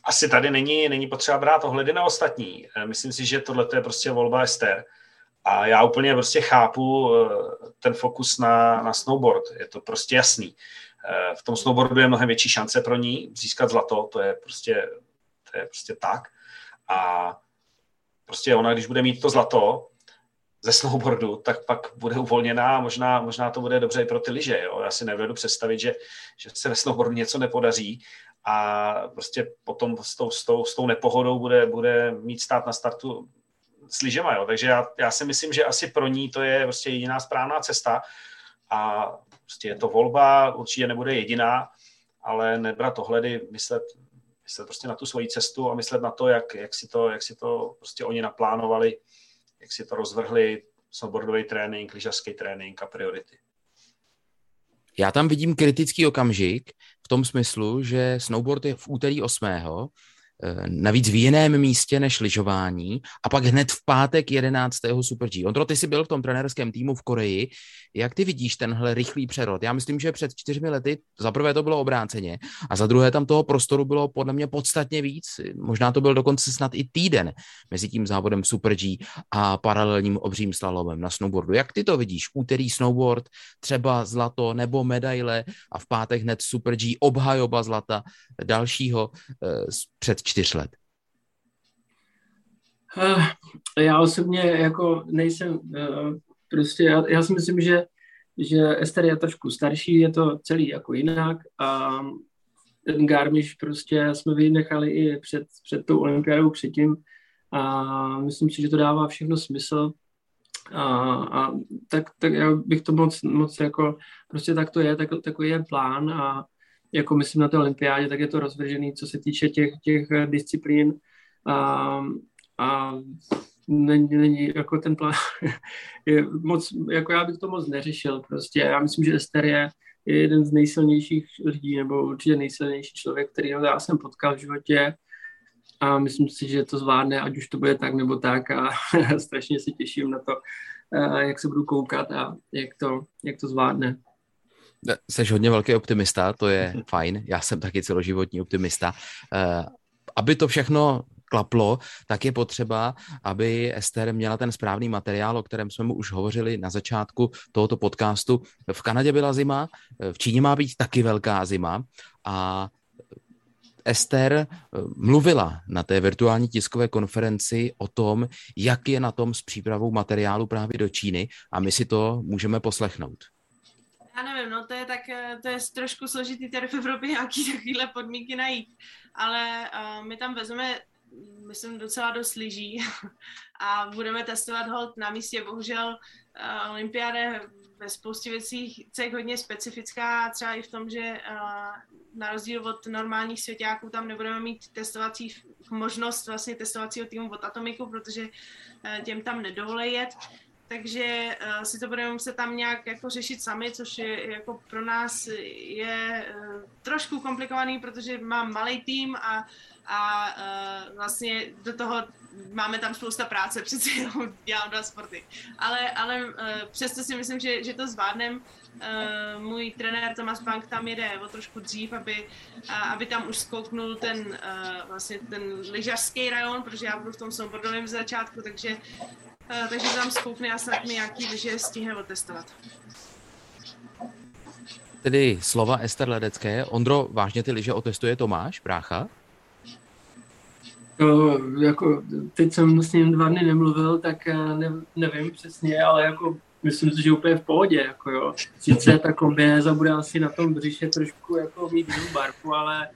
asi 0.04 0.28
tady 0.28 0.50
není, 0.50 0.88
není 0.88 1.06
potřeba 1.06 1.38
brát 1.38 1.64
ohledy 1.64 1.92
na 1.92 2.04
ostatní. 2.04 2.68
Eh, 2.76 2.86
myslím 2.86 3.12
si, 3.12 3.26
že 3.26 3.40
tohle 3.40 3.68
je 3.74 3.80
prostě 3.80 4.10
volba 4.10 4.42
Ester. 4.42 4.84
A 5.44 5.66
já 5.66 5.82
úplně 5.82 6.12
prostě 6.12 6.40
chápu 6.40 7.14
eh, 7.14 7.28
ten 7.78 7.94
fokus 7.94 8.38
na, 8.38 8.82
na 8.82 8.92
snowboard. 8.92 9.44
Je 9.58 9.68
to 9.68 9.80
prostě 9.80 10.16
jasný. 10.16 10.56
Eh, 11.04 11.34
v 11.34 11.42
tom 11.42 11.56
snowboardu 11.56 12.00
je 12.00 12.08
mnohem 12.08 12.26
větší 12.26 12.48
šance 12.48 12.80
pro 12.80 12.96
ní 12.96 13.30
získat 13.34 13.70
zlato, 13.70 14.08
to 14.12 14.20
je 14.20 14.34
prostě, 14.34 14.88
to 15.52 15.58
je 15.58 15.66
prostě 15.66 15.96
tak. 15.96 16.28
A 16.88 17.32
prostě 18.24 18.54
ona, 18.54 18.72
když 18.72 18.86
bude 18.86 19.02
mít 19.02 19.20
to 19.20 19.30
zlato 19.30 19.88
ze 20.62 20.72
snowboardu, 20.72 21.36
tak 21.36 21.64
pak 21.64 21.92
bude 21.96 22.16
uvolněná 22.18 22.76
a 22.76 22.80
možná, 22.80 23.20
možná 23.20 23.50
to 23.50 23.60
bude 23.60 23.80
dobře 23.80 24.02
i 24.02 24.04
pro 24.04 24.20
ty 24.20 24.30
lyže. 24.30 24.60
Jo? 24.62 24.80
Já 24.84 24.90
si 24.90 25.04
nevedu 25.04 25.34
představit, 25.34 25.78
že, 25.78 25.94
že 26.36 26.50
se 26.54 26.68
ve 26.68 26.74
snowboardu 26.74 27.12
něco 27.12 27.38
nepodaří 27.38 28.02
a 28.44 28.94
prostě 29.08 29.52
potom 29.64 29.96
s 30.02 30.16
tou, 30.16 30.30
s 30.30 30.44
tou, 30.44 30.64
s 30.64 30.74
tou 30.74 30.86
nepohodou 30.86 31.38
bude, 31.38 31.66
bude 31.66 32.10
mít 32.10 32.40
stát 32.40 32.66
na 32.66 32.72
startu 32.72 33.28
s 33.88 34.02
lyžema, 34.02 34.34
jo. 34.34 34.46
Takže 34.46 34.66
já, 34.66 34.86
já 34.98 35.10
si 35.10 35.24
myslím, 35.24 35.52
že 35.52 35.64
asi 35.64 35.86
pro 35.86 36.08
ní 36.08 36.30
to 36.30 36.42
je 36.42 36.62
prostě 36.62 36.90
jediná 36.90 37.20
správná 37.20 37.60
cesta 37.60 38.02
a 38.70 39.10
prostě 39.44 39.68
je 39.68 39.76
to 39.76 39.88
volba, 39.88 40.54
určitě 40.54 40.86
nebude 40.86 41.14
jediná, 41.14 41.68
ale 42.22 42.58
nebrat 42.58 42.98
ohledy, 42.98 43.40
myslet, 43.50 43.82
myslet 44.42 44.64
prostě 44.64 44.88
na 44.88 44.94
tu 44.94 45.06
svoji 45.06 45.28
cestu 45.28 45.70
a 45.70 45.74
myslet 45.74 46.02
na 46.02 46.10
to, 46.10 46.28
jak, 46.28 46.54
jak, 46.54 46.74
si, 46.74 46.88
to, 46.88 47.10
jak 47.10 47.22
si 47.22 47.36
to 47.36 47.74
prostě 47.78 48.04
oni 48.04 48.22
naplánovali, 48.22 48.98
jak 49.60 49.72
si 49.72 49.86
to 49.86 49.96
rozvrhli, 49.96 50.62
snowboardový 50.90 51.44
trénink, 51.44 51.94
lyžařský 51.94 52.34
trénink 52.34 52.82
a 52.82 52.86
priority. 52.86 53.38
Já 54.98 55.12
tam 55.12 55.28
vidím 55.28 55.56
kritický 55.56 56.06
okamžik 56.06 56.72
tom 57.12 57.28
smyslu, 57.28 57.84
že 57.84 58.16
snowboard 58.16 58.64
je 58.64 58.74
v 58.74 58.84
úterý 58.88 59.16
8. 59.20 59.92
Eh, 60.44 60.64
navíc 60.68 61.08
v 61.08 61.14
jiném 61.14 61.58
místě 61.58 62.00
než 62.00 62.20
lyžování 62.20 63.00
a 63.24 63.28
pak 63.28 63.44
hned 63.44 63.72
v 63.72 63.76
pátek 63.84 64.30
11. 64.30 65.02
Super 65.02 65.28
G. 65.28 65.44
Ondro, 65.46 65.64
ty 65.64 65.76
jsi 65.76 65.86
byl 65.86 66.04
v 66.04 66.08
tom 66.08 66.22
trenerském 66.22 66.72
týmu 66.72 66.94
v 66.94 67.02
Koreji. 67.02 67.50
Jak 67.94 68.14
ty 68.14 68.24
vidíš 68.24 68.56
tenhle 68.56 68.94
rychlý 68.94 69.26
přerod? 69.26 69.62
Já 69.62 69.72
myslím, 69.72 70.00
že 70.00 70.12
před 70.12 70.34
čtyřmi 70.36 70.70
lety 70.70 70.98
za 71.20 71.32
prvé 71.32 71.54
to 71.54 71.62
bylo 71.62 71.80
obráceně 71.80 72.38
a 72.70 72.76
za 72.76 72.86
druhé 72.86 73.10
tam 73.10 73.26
toho 73.26 73.42
prostoru 73.42 73.84
bylo 73.84 74.08
podle 74.08 74.32
mě 74.32 74.46
podstatně 74.46 75.02
víc. 75.02 75.24
Možná 75.56 75.92
to 75.92 76.00
byl 76.00 76.14
dokonce 76.14 76.52
snad 76.52 76.74
i 76.74 76.88
týden 76.92 77.32
mezi 77.70 77.88
tím 77.88 78.06
závodem 78.06 78.44
Super 78.44 78.74
G 78.74 78.98
a 79.30 79.58
paralelním 79.58 80.16
obřím 80.16 80.52
slalomem 80.52 81.00
na 81.00 81.10
snowboardu. 81.10 81.52
Jak 81.52 81.72
ty 81.72 81.84
to 81.84 81.96
vidíš? 81.96 82.24
Úterý 82.34 82.70
snowboard, 82.70 83.28
třeba 83.60 84.04
zlato 84.04 84.54
nebo 84.54 84.84
medaile 84.84 85.44
a 85.72 85.78
v 85.78 85.86
pátek 85.86 86.22
hned 86.22 86.42
Super 86.42 86.76
G, 86.76 86.96
obhajoba 87.00 87.62
zlata 87.62 88.02
dalšího 88.44 89.10
eh, 89.44 89.66
před 89.98 90.22
čtyř 90.32 90.54
let? 90.54 90.70
Eh, 92.98 93.82
já 93.82 94.00
osobně 94.00 94.40
jako 94.40 95.04
nejsem, 95.06 95.60
eh, 95.76 95.86
prostě 96.48 96.84
já, 96.84 97.08
já 97.08 97.22
si 97.22 97.32
myslím, 97.32 97.60
že, 97.60 97.86
že 98.38 98.76
Ester 98.80 99.04
je 99.04 99.16
trošku 99.16 99.50
starší, 99.50 100.00
je 100.00 100.10
to 100.10 100.38
celý 100.38 100.68
jako 100.68 100.94
jinak 100.94 101.38
a 101.58 102.00
ten 102.86 103.06
Garmisch 103.06 103.56
prostě 103.60 104.14
jsme 104.14 104.34
vynechali 104.34 104.90
i 104.90 105.18
před, 105.18 105.46
před 105.64 105.86
tou 105.86 105.98
olympiádou 105.98 106.50
předtím 106.50 106.96
a 107.52 108.18
myslím 108.18 108.50
si, 108.50 108.62
že 108.62 108.68
to 108.68 108.76
dává 108.76 109.08
všechno 109.08 109.36
smysl 109.36 109.92
A, 110.72 110.82
a 111.14 111.52
tak, 111.88 112.10
tak 112.18 112.32
já 112.32 112.54
bych 112.56 112.82
to 112.82 112.92
moc, 112.92 113.22
moc 113.22 113.60
jako, 113.60 113.98
prostě 114.28 114.54
tak 114.54 114.70
to 114.70 114.80
je, 114.80 114.96
tak, 114.96 115.08
takový 115.24 115.48
je 115.48 115.64
plán 115.68 116.10
a 116.10 116.46
jako 116.92 117.16
myslím 117.16 117.42
na 117.42 117.48
té 117.48 117.58
olympiádě, 117.58 118.08
tak 118.08 118.20
je 118.20 118.28
to 118.28 118.40
rozvržený, 118.40 118.92
co 118.92 119.06
se 119.06 119.18
týče 119.18 119.48
těch, 119.48 119.70
těch 119.84 120.08
disciplín 120.26 120.94
a, 121.46 122.04
a 122.58 122.94
není, 123.68 124.08
není 124.08 124.52
jako 124.56 124.78
ten 124.78 124.96
plán 124.96 125.12
je 126.06 126.22
moc, 126.22 126.72
jako 126.90 127.12
já 127.12 127.24
bych 127.24 127.38
to 127.38 127.48
moc 127.48 127.68
neřešil 127.68 128.20
prostě. 128.20 128.60
Já 128.60 128.80
myslím, 128.80 129.04
že 129.04 129.14
Ester 129.14 129.44
je, 129.44 129.68
je 130.06 130.20
jeden 130.20 130.44
z 130.44 130.52
nejsilnějších 130.52 131.26
lidí, 131.44 131.76
nebo 131.76 132.02
určitě 132.02 132.36
nejsilnější 132.36 132.92
člověk, 132.94 133.32
který 133.32 133.48
já 133.48 133.80
jsem 133.80 133.98
potkal 133.98 134.34
v 134.34 134.38
životě 134.38 134.94
a 135.80 135.98
myslím 135.98 136.28
si, 136.28 136.48
že 136.48 136.64
to 136.64 136.78
zvládne, 136.78 137.20
ať 137.20 137.36
už 137.36 137.48
to 137.48 137.58
bude 137.58 137.74
tak 137.74 137.94
nebo 137.94 138.16
tak 138.16 138.50
a 138.50 138.70
strašně 139.18 139.60
se 139.60 139.70
těším 139.70 140.10
na 140.10 140.18
to, 140.18 140.32
jak 141.18 141.38
se 141.38 141.48
budu 141.48 141.64
koukat 141.64 142.12
a 142.12 142.36
jak 142.52 142.68
to, 142.80 143.00
jak 143.24 143.40
to 143.40 143.48
zvládne. 143.48 143.96
Jsi 145.10 145.24
hodně 145.24 145.50
velký 145.50 145.74
optimista, 145.74 146.32
to 146.32 146.48
je 146.48 146.74
fajn. 146.88 147.24
Já 147.28 147.40
jsem 147.40 147.60
taky 147.60 147.82
celoživotní 147.82 148.40
optimista. 148.40 148.94
Eh, 149.34 149.64
aby 150.16 150.36
to 150.36 150.48
všechno 150.48 151.02
klaplo, 151.24 151.78
tak 152.06 152.24
je 152.24 152.32
potřeba, 152.32 152.94
aby 153.24 153.72
Ester 153.76 154.14
měla 154.14 154.36
ten 154.36 154.52
správný 154.52 154.88
materiál, 154.88 155.36
o 155.36 155.42
kterém 155.42 155.70
jsme 155.70 155.84
mu 155.84 155.94
už 155.94 156.12
hovořili 156.12 156.58
na 156.58 156.70
začátku 156.70 157.30
tohoto 157.52 157.76
podcastu. 157.76 158.42
V 158.72 158.82
Kanadě 158.82 159.12
byla 159.12 159.32
zima, 159.32 159.68
v 160.12 160.18
Číně 160.18 160.40
má 160.40 160.56
být 160.56 160.76
taky 160.76 161.02
velká 161.02 161.44
zima 161.44 161.84
a 162.24 162.68
Ester 163.84 164.32
eh, 164.32 164.46
mluvila 164.96 165.60
na 165.68 165.82
té 165.82 166.00
virtuální 166.00 166.48
tiskové 166.48 166.88
konferenci 166.88 167.72
o 167.78 167.88
tom, 167.88 168.28
jak 168.56 168.88
je 168.88 169.00
na 169.00 169.12
tom 169.12 169.34
s 169.34 169.42
přípravou 169.42 169.90
materiálu 169.90 170.46
právě 170.46 170.78
do 170.78 170.88
Číny 170.88 171.28
a 171.52 171.60
my 171.60 171.72
si 171.72 171.84
to 171.84 172.22
můžeme 172.24 172.60
poslechnout. 172.60 173.31
Nevím, 174.22 174.50
no 174.50 174.66
to 174.66 174.74
je 174.74 174.84
tak, 174.84 175.08
eh, 175.08 175.38
to 175.42 175.48
je 175.48 175.58
trošku 175.74 176.08
složitý 176.08 176.50
tady 176.50 176.68
v 176.68 176.74
Evropě 176.74 177.08
nějaký 177.08 177.52
takovýhle 177.52 177.86
podmínky 177.86 178.36
najít, 178.36 178.76
ale 179.14 179.70
uh, 179.74 180.06
my 180.06 180.16
tam 180.16 180.34
vezmeme 180.34 180.80
myslím, 181.46 181.78
docela 181.78 182.10
dost 182.10 182.34
lyží 182.34 182.78
a 183.60 183.90
budeme 183.94 184.24
testovat 184.24 184.68
hold 184.68 184.96
na 184.96 185.10
místě. 185.10 185.44
Bohužel 185.44 185.88
uh, 185.88 186.70
olympiáda 186.70 187.18
je 187.18 187.40
ve 187.78 187.88
spoustě 187.88 188.30
věcí 188.30 188.88
hodně 189.12 189.38
specifická, 189.38 190.30
třeba 190.30 190.54
i 190.54 190.62
v 190.62 190.70
tom, 190.70 190.90
že 190.90 191.00
uh, 191.00 191.96
na 192.14 192.32
rozdíl 192.32 192.66
od 192.66 192.86
normálních 192.86 193.42
svěťáků 193.42 193.90
tam 193.90 194.08
nebudeme 194.08 194.40
mít 194.40 194.68
testovací 194.72 195.34
možnost 195.70 196.26
vlastně 196.26 196.54
testovacího 196.54 197.06
týmu 197.06 197.30
od 197.30 197.44
Atomiku, 197.44 197.86
protože 197.86 198.22
uh, 198.22 199.04
těm 199.04 199.22
tam 199.22 199.42
nedovolí 199.42 199.92
jet 199.92 200.10
takže 200.72 201.36
uh, 201.58 201.62
si 201.62 201.80
to 201.80 201.88
budeme 201.88 202.12
muset 202.12 202.36
tam 202.36 202.56
nějak 202.56 202.86
jako 202.86 203.10
řešit 203.10 203.42
sami, 203.42 203.72
což 203.72 203.98
je 203.98 204.32
jako 204.32 204.60
pro 204.70 204.84
nás 204.84 205.26
je 205.56 206.26
uh, 206.38 206.62
trošku 206.82 207.20
komplikovaný, 207.20 207.78
protože 207.78 208.18
mám 208.18 208.52
malý 208.52 208.80
tým 208.80 209.16
a, 209.16 209.46
a 209.86 210.28
uh, 210.36 210.96
vlastně 210.96 211.46
do 211.62 211.72
toho 211.72 212.04
máme 212.52 212.78
tam 212.78 212.94
spousta 212.94 213.24
práce, 213.24 213.62
přece 213.68 213.90
jenom 213.90 214.34
dělám 214.44 214.70
dva 214.70 214.82
sporty. 214.82 215.24
Ale, 215.58 215.90
ale 215.90 216.24
uh, 216.24 216.32
přesto 216.70 217.02
si 217.04 217.16
myslím, 217.16 217.40
že, 217.40 217.64
že 217.64 217.74
to 217.74 217.86
zvládnem. 217.86 218.42
Uh, 218.74 219.42
můj 219.42 219.70
trenér 219.70 220.14
Tomas 220.16 220.42
Bank 220.42 220.66
tam 220.66 220.88
jede 220.88 221.10
o 221.24 221.28
trošku 221.28 221.60
dřív, 221.60 221.92
aby, 221.92 222.26
uh, 222.68 222.92
aby 222.92 223.06
tam 223.06 223.28
už 223.28 223.38
zkouknul 223.38 223.94
ten, 223.94 224.18
uh, 224.18 224.88
vlastně 224.88 225.18
ten 225.18 225.42
lyžařský 225.70 226.30
rajon, 226.30 226.62
protože 226.62 226.86
já 226.86 226.98
budu 226.98 227.12
v 227.12 227.16
tom 227.16 227.32
snowboardovém 227.32 227.88
začátku, 227.88 228.42
takže 228.42 228.76
Uh, 229.50 229.68
takže 229.68 229.88
tam 229.94 230.10
zkoukne 230.10 230.52
a 230.52 230.58
snad 230.58 230.84
mi 230.84 230.94
nějaký 230.94 231.26
lyže 231.26 231.58
stihne 231.58 231.96
otestovat. 231.96 232.46
Tedy 235.02 235.38
slova 235.42 235.76
Ester 235.76 236.08
Ledecké. 236.08 236.64
Ondro, 236.64 237.08
vážně 237.10 237.42
ty 237.42 237.52
lyže 237.52 237.72
otestuje 237.72 238.16
Tomáš, 238.16 238.60
brácha? 238.60 239.08
To, 240.96 241.38
jako, 241.60 242.02
teď 242.34 242.52
jsem 242.52 242.82
s 242.82 242.92
ním 242.92 243.12
dva 243.12 243.28
dny 243.28 243.42
nemluvil, 243.42 243.98
tak 243.98 244.26
eh, 244.26 244.34
ne, 244.34 244.72
nevím 244.96 245.30
přesně, 245.30 245.82
ale 245.82 246.04
jako 246.04 246.36
myslím 246.62 246.90
si, 246.90 247.02
že 247.02 247.12
úplně 247.12 247.36
v 247.36 247.40
pohodě, 247.40 247.76
jako 247.76 248.10
jo. 248.10 248.34
Sice 248.60 248.98
ta 248.98 249.12
kombinéza 249.12 249.74
bude 249.74 249.90
asi 249.90 250.20
na 250.20 250.28
tom 250.28 250.54
břiše 250.54 250.88
trošku 250.88 251.36
jako 251.36 251.68
mít 251.68 251.88
jinou 251.88 252.12
barvu, 252.12 252.54
ale 252.54 252.88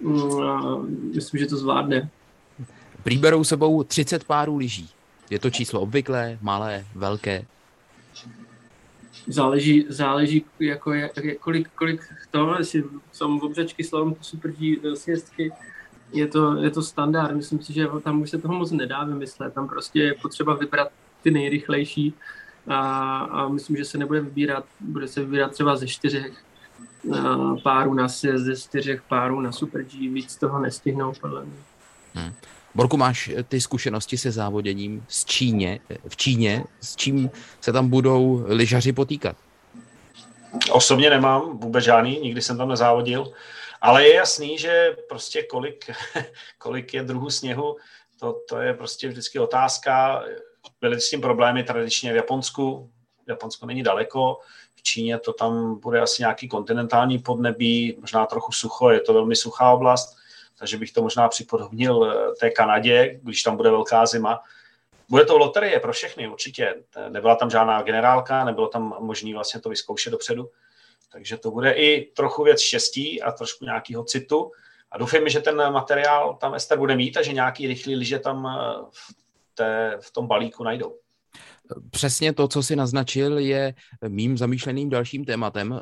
mm, 0.00 1.12
myslím, 1.14 1.40
že 1.40 1.46
to 1.46 1.56
zvládne. 1.56 2.10
Prý 3.02 3.18
berou 3.18 3.44
sebou 3.44 3.82
30 3.82 4.24
párů 4.24 4.56
lyží. 4.56 4.88
Je 5.30 5.38
to 5.38 5.50
číslo 5.50 5.80
obvyklé, 5.80 6.38
malé, 6.40 6.86
velké? 6.94 7.44
Záleží, 9.26 9.86
záleží 9.88 10.44
jako 10.60 10.92
je, 10.92 11.10
kolik, 11.40 11.68
kolik 11.74 12.02
to, 12.30 12.54
jestli 12.58 12.84
jsou 13.12 13.38
obřečky, 13.38 13.84
slalom, 13.84 14.16
super 14.20 14.52
sjezdky, 14.94 15.52
je 16.12 16.26
to, 16.26 16.56
je 16.56 16.70
to 16.70 16.82
standard. 16.82 17.36
Myslím 17.36 17.62
si, 17.62 17.72
že 17.72 17.86
tam 18.02 18.22
už 18.22 18.30
se 18.30 18.38
toho 18.38 18.54
moc 18.54 18.70
nedá 18.70 19.04
vymyslet. 19.04 19.54
Tam 19.54 19.68
prostě 19.68 20.00
je 20.00 20.14
potřeba 20.14 20.54
vybrat 20.54 20.88
ty 21.22 21.30
nejrychlejší 21.30 22.14
a, 22.68 23.18
a 23.18 23.48
myslím, 23.48 23.76
že 23.76 23.84
se 23.84 23.98
nebude 23.98 24.20
vybírat, 24.20 24.64
bude 24.80 25.08
se 25.08 25.20
vybírat 25.20 25.52
třeba 25.52 25.76
ze 25.76 25.86
čtyřech 25.86 26.32
párů 27.62 27.94
na 27.94 28.08
sjezd, 28.08 28.44
ze 28.44 28.56
čtyřech 28.56 29.02
párů 29.02 29.40
na 29.40 29.52
Super 29.52 29.82
G, 29.82 30.08
víc 30.08 30.36
toho 30.36 30.60
nestihnou 30.60 31.12
podle 31.20 31.44
mě. 31.44 31.56
Hmm. 32.14 32.32
Borku, 32.74 32.96
máš 32.96 33.28
eh, 33.28 33.42
ty 33.42 33.60
zkušenosti 33.60 34.18
se 34.18 34.30
závoděním 34.30 35.04
z 35.08 35.24
Číně, 35.24 35.80
eh, 35.90 35.96
v 36.08 36.16
Číně, 36.16 36.64
s 36.80 36.96
čím 36.96 37.30
se 37.60 37.72
tam 37.72 37.88
budou 37.88 38.44
lyžaři 38.46 38.92
potýkat? 38.92 39.36
Osobně 40.70 41.10
nemám 41.10 41.58
vůbec 41.58 41.84
žádný, 41.84 42.20
nikdy 42.20 42.42
jsem 42.42 42.58
tam 42.58 42.68
nezávodil, 42.68 43.32
ale 43.80 44.06
je 44.06 44.14
jasný, 44.14 44.58
že 44.58 44.96
prostě 45.08 45.42
kolik, 45.42 45.90
kolik 46.58 46.94
je 46.94 47.02
druhů 47.02 47.30
sněhu, 47.30 47.76
to, 48.20 48.36
to 48.48 48.60
je 48.60 48.74
prostě 48.74 49.08
vždycky 49.08 49.38
otázka. 49.38 50.22
Byly 50.80 51.00
s 51.00 51.10
tím 51.10 51.20
problémy 51.20 51.64
tradičně 51.64 52.12
v 52.12 52.16
Japonsku, 52.16 52.90
Japonsko 53.28 53.66
není 53.66 53.82
daleko, 53.82 54.38
v 54.76 54.82
Číně 54.82 55.18
to 55.18 55.32
tam 55.32 55.80
bude 55.80 56.00
asi 56.00 56.22
nějaký 56.22 56.48
kontinentální 56.48 57.18
podnebí, 57.18 57.96
možná 58.00 58.26
trochu 58.26 58.52
sucho, 58.52 58.90
je 58.90 59.00
to 59.00 59.14
velmi 59.14 59.36
suchá 59.36 59.72
oblast, 59.72 60.16
takže 60.58 60.76
bych 60.76 60.92
to 60.92 61.02
možná 61.02 61.28
připodobnil 61.28 62.04
eh, 62.04 62.34
té 62.40 62.50
Kanadě, 62.50 63.20
když 63.22 63.42
tam 63.42 63.56
bude 63.56 63.70
velká 63.70 64.06
zima. 64.06 64.40
Bude 65.08 65.24
to 65.24 65.38
loterie 65.38 65.80
pro 65.80 65.92
všechny 65.92 66.28
určitě. 66.28 66.74
Nebyla 67.08 67.34
tam 67.34 67.50
žádná 67.50 67.82
generálka, 67.82 68.44
nebylo 68.44 68.68
tam 68.68 68.96
možné 69.00 69.34
vlastně 69.34 69.60
to 69.60 69.68
vyzkoušet 69.68 70.10
dopředu. 70.10 70.50
Takže 71.12 71.36
to 71.36 71.50
bude 71.50 71.72
i 71.72 72.12
trochu 72.16 72.44
věc 72.44 72.60
štěstí 72.60 73.22
a 73.22 73.32
trošku 73.32 73.64
nějakého 73.64 74.04
citu. 74.04 74.50
A 74.90 74.98
doufejme, 74.98 75.30
že 75.30 75.40
ten 75.40 75.72
materiál 75.72 76.36
tam 76.40 76.54
Ester 76.54 76.78
bude 76.78 76.96
mít 76.96 77.16
a 77.16 77.22
že 77.22 77.32
nějaký 77.32 77.66
rychlý 77.66 77.96
liže 77.96 78.18
tam 78.18 78.46
eh, 78.46 78.84
v, 78.90 79.21
té, 79.54 79.98
v 80.00 80.12
tom 80.12 80.26
balíku 80.26 80.64
najdou. 80.64 80.94
Přesně 81.90 82.32
to, 82.32 82.48
co 82.48 82.62
si 82.62 82.76
naznačil, 82.76 83.38
je 83.38 83.74
mým 84.08 84.38
zamýšleným 84.38 84.90
dalším 84.90 85.24
tématem. 85.24 85.80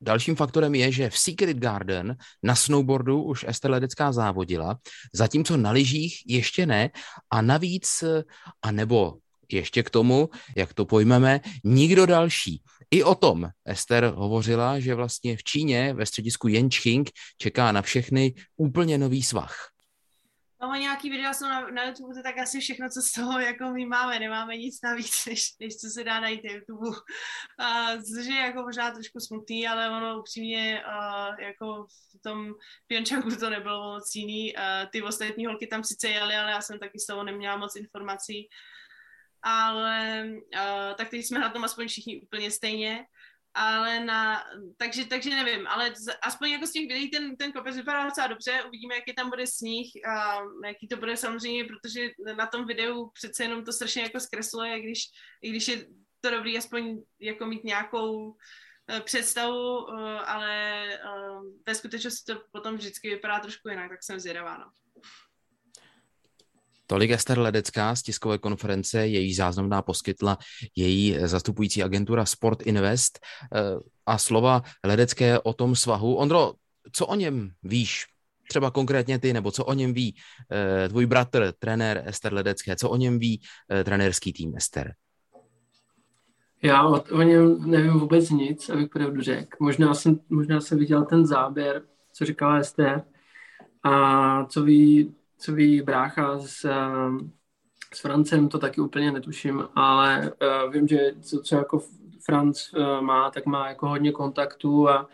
Dalším 0.00 0.36
faktorem 0.36 0.74
je, 0.74 0.92
že 0.92 1.10
v 1.10 1.18
Secret 1.18 1.56
Garden 1.56 2.16
na 2.42 2.54
snowboardu 2.54 3.22
už 3.22 3.44
Ester 3.48 3.70
Ledecká 3.70 4.12
závodila, 4.12 4.78
zatímco 5.14 5.56
na 5.56 5.70
lyžích 5.70 6.22
ještě 6.26 6.66
ne 6.66 6.90
a 7.30 7.42
navíc, 7.42 8.04
a 8.62 8.72
nebo 8.72 9.14
ještě 9.52 9.82
k 9.82 9.90
tomu, 9.90 10.28
jak 10.56 10.74
to 10.74 10.84
pojmeme, 10.84 11.40
nikdo 11.64 12.06
další. 12.06 12.62
I 12.90 13.04
o 13.04 13.14
tom 13.14 13.48
Ester 13.64 14.12
hovořila, 14.16 14.80
že 14.80 14.94
vlastně 14.94 15.36
v 15.36 15.44
Číně 15.44 15.94
ve 15.94 16.06
středisku 16.06 16.48
Yenching 16.48 17.10
čeká 17.38 17.72
na 17.72 17.82
všechny 17.82 18.34
úplně 18.56 18.98
nový 18.98 19.22
svah. 19.22 19.71
Mám 20.62 20.80
nějaký 20.80 21.10
videa 21.10 21.34
jsou 21.34 21.44
na, 21.44 21.70
na 21.70 21.84
YouTube, 21.84 22.14
to 22.14 22.22
tak 22.22 22.38
asi 22.38 22.60
všechno, 22.60 22.88
co 22.88 23.02
z 23.02 23.12
toho 23.12 23.40
jako 23.40 23.64
my 23.70 23.86
máme, 23.86 24.18
nemáme 24.18 24.56
nic 24.56 24.82
navíc, 24.82 25.24
než, 25.26 25.58
než 25.60 25.76
co 25.76 25.88
se 25.88 26.04
dá 26.04 26.20
najít 26.20 26.44
na 26.44 26.52
YouTube. 26.52 26.96
A, 27.58 27.96
což 27.96 28.26
je 28.26 28.36
jako 28.36 28.62
možná 28.62 28.90
trošku 28.90 29.20
smutný, 29.20 29.68
ale 29.68 29.90
ono 29.90 30.20
upřímně 30.20 30.82
a, 30.82 31.26
jako 31.40 31.86
v 31.86 32.22
tom 32.22 32.54
Pyeongchangu 32.86 33.36
to 33.36 33.50
nebylo 33.50 33.92
moc 33.92 34.14
jiný. 34.14 34.56
A, 34.56 34.86
ty 34.86 35.02
ostatní 35.02 35.46
holky 35.46 35.66
tam 35.66 35.84
sice 35.84 36.08
jeli, 36.08 36.36
ale 36.36 36.50
já 36.50 36.60
jsem 36.60 36.78
taky 36.78 36.98
z 36.98 37.06
toho 37.06 37.24
neměla 37.24 37.56
moc 37.56 37.76
informací. 37.76 38.48
Ale 39.42 40.28
a, 40.58 40.94
tak 40.94 41.10
teď 41.10 41.24
jsme 41.24 41.40
na 41.40 41.50
tom 41.50 41.64
aspoň 41.64 41.88
všichni 41.88 42.20
úplně 42.20 42.50
stejně 42.50 43.06
ale 43.54 44.04
na, 44.04 44.44
takže, 44.76 45.04
takže 45.04 45.30
nevím, 45.30 45.66
ale 45.66 45.94
z, 45.96 46.16
aspoň 46.22 46.50
jako 46.50 46.66
z 46.66 46.72
těch 46.72 46.82
videí 46.82 47.10
ten, 47.10 47.36
ten 47.36 47.52
kopec 47.52 47.76
vypadá 47.76 48.04
docela 48.04 48.26
dobře, 48.26 48.62
uvidíme, 48.66 48.94
jaký 48.94 49.14
tam 49.14 49.30
bude 49.30 49.46
sníh 49.46 49.86
a 50.08 50.38
jaký 50.66 50.88
to 50.88 50.96
bude 50.96 51.16
samozřejmě, 51.16 51.64
protože 51.64 52.10
na 52.36 52.46
tom 52.46 52.66
videu 52.66 53.10
přece 53.14 53.42
jenom 53.42 53.64
to 53.64 53.72
strašně 53.72 54.02
jako 54.02 54.20
zkresluje, 54.20 54.80
když, 54.80 55.00
i 55.42 55.50
když 55.50 55.68
je 55.68 55.86
to 56.20 56.30
dobrý 56.30 56.58
aspoň 56.58 56.98
jako 57.20 57.46
mít 57.46 57.64
nějakou 57.64 58.28
uh, 58.28 59.00
představu, 59.04 59.84
uh, 59.84 60.30
ale 60.30 60.84
uh, 61.04 61.42
ve 61.66 61.74
skutečnosti 61.74 62.32
to 62.32 62.42
potom 62.52 62.76
vždycky 62.76 63.10
vypadá 63.10 63.40
trošku 63.40 63.68
jinak, 63.68 63.90
tak 63.90 64.04
jsem 64.04 64.20
zvědavá, 64.20 64.58
no. 64.58 64.64
Tolik 66.92 67.10
Ester 67.10 67.38
Ledecká 67.38 67.94
z 67.94 68.02
tiskové 68.02 68.38
konference, 68.38 69.06
její 69.06 69.34
záznamná 69.34 69.82
poskytla 69.82 70.38
její 70.76 71.16
zastupující 71.20 71.82
agentura 71.82 72.24
Sport 72.24 72.62
Invest 72.62 73.18
eh, 73.54 73.60
a 74.06 74.18
slova 74.18 74.62
Ledecké 74.84 75.38
o 75.38 75.52
tom 75.52 75.76
svahu. 75.76 76.14
Ondro, 76.14 76.52
co 76.92 77.06
o 77.06 77.14
něm 77.14 77.50
víš? 77.62 78.04
Třeba 78.48 78.70
konkrétně 78.70 79.18
ty, 79.18 79.32
nebo 79.32 79.50
co 79.50 79.64
o 79.64 79.72
něm 79.72 79.92
ví 79.92 80.16
eh, 80.52 80.88
tvůj 80.88 81.06
bratr, 81.06 81.52
trenér 81.58 82.02
Ester 82.06 82.32
Ledecké, 82.32 82.76
co 82.76 82.90
o 82.90 82.96
něm 82.96 83.18
ví 83.18 83.40
eh, 83.70 83.84
trenérský 83.84 84.32
tým 84.32 84.56
Ester? 84.56 84.92
Já 86.62 86.88
o, 86.88 87.02
o 87.02 87.22
něm 87.22 87.70
nevím 87.70 87.92
vůbec 87.92 88.30
nic, 88.30 88.68
abych 88.68 88.88
pravdu 88.88 89.22
řekl. 89.22 89.56
Možná 89.60 89.94
jsem, 89.94 90.20
možná 90.30 90.60
jsem 90.60 90.78
viděl 90.78 91.04
ten 91.04 91.26
záběr, 91.26 91.82
co 92.12 92.24
říkala 92.24 92.56
Ester, 92.56 93.02
a 93.82 94.44
co 94.44 94.62
ví 94.62 95.14
ví 95.48 95.82
brácha 95.82 96.38
s, 96.38 96.66
s 97.94 98.00
Francem, 98.00 98.48
to 98.48 98.58
taky 98.58 98.80
úplně 98.80 99.12
netuším, 99.12 99.64
ale 99.74 100.32
uh, 100.64 100.72
vím, 100.72 100.88
že 100.88 100.98
co, 101.20 101.42
co 101.42 101.56
jako 101.56 101.82
Franc 102.24 102.72
uh, 102.72 103.00
má, 103.00 103.30
tak 103.30 103.46
má 103.46 103.68
jako 103.68 103.88
hodně 103.88 104.12
kontaktů 104.12 104.88
a, 104.88 105.08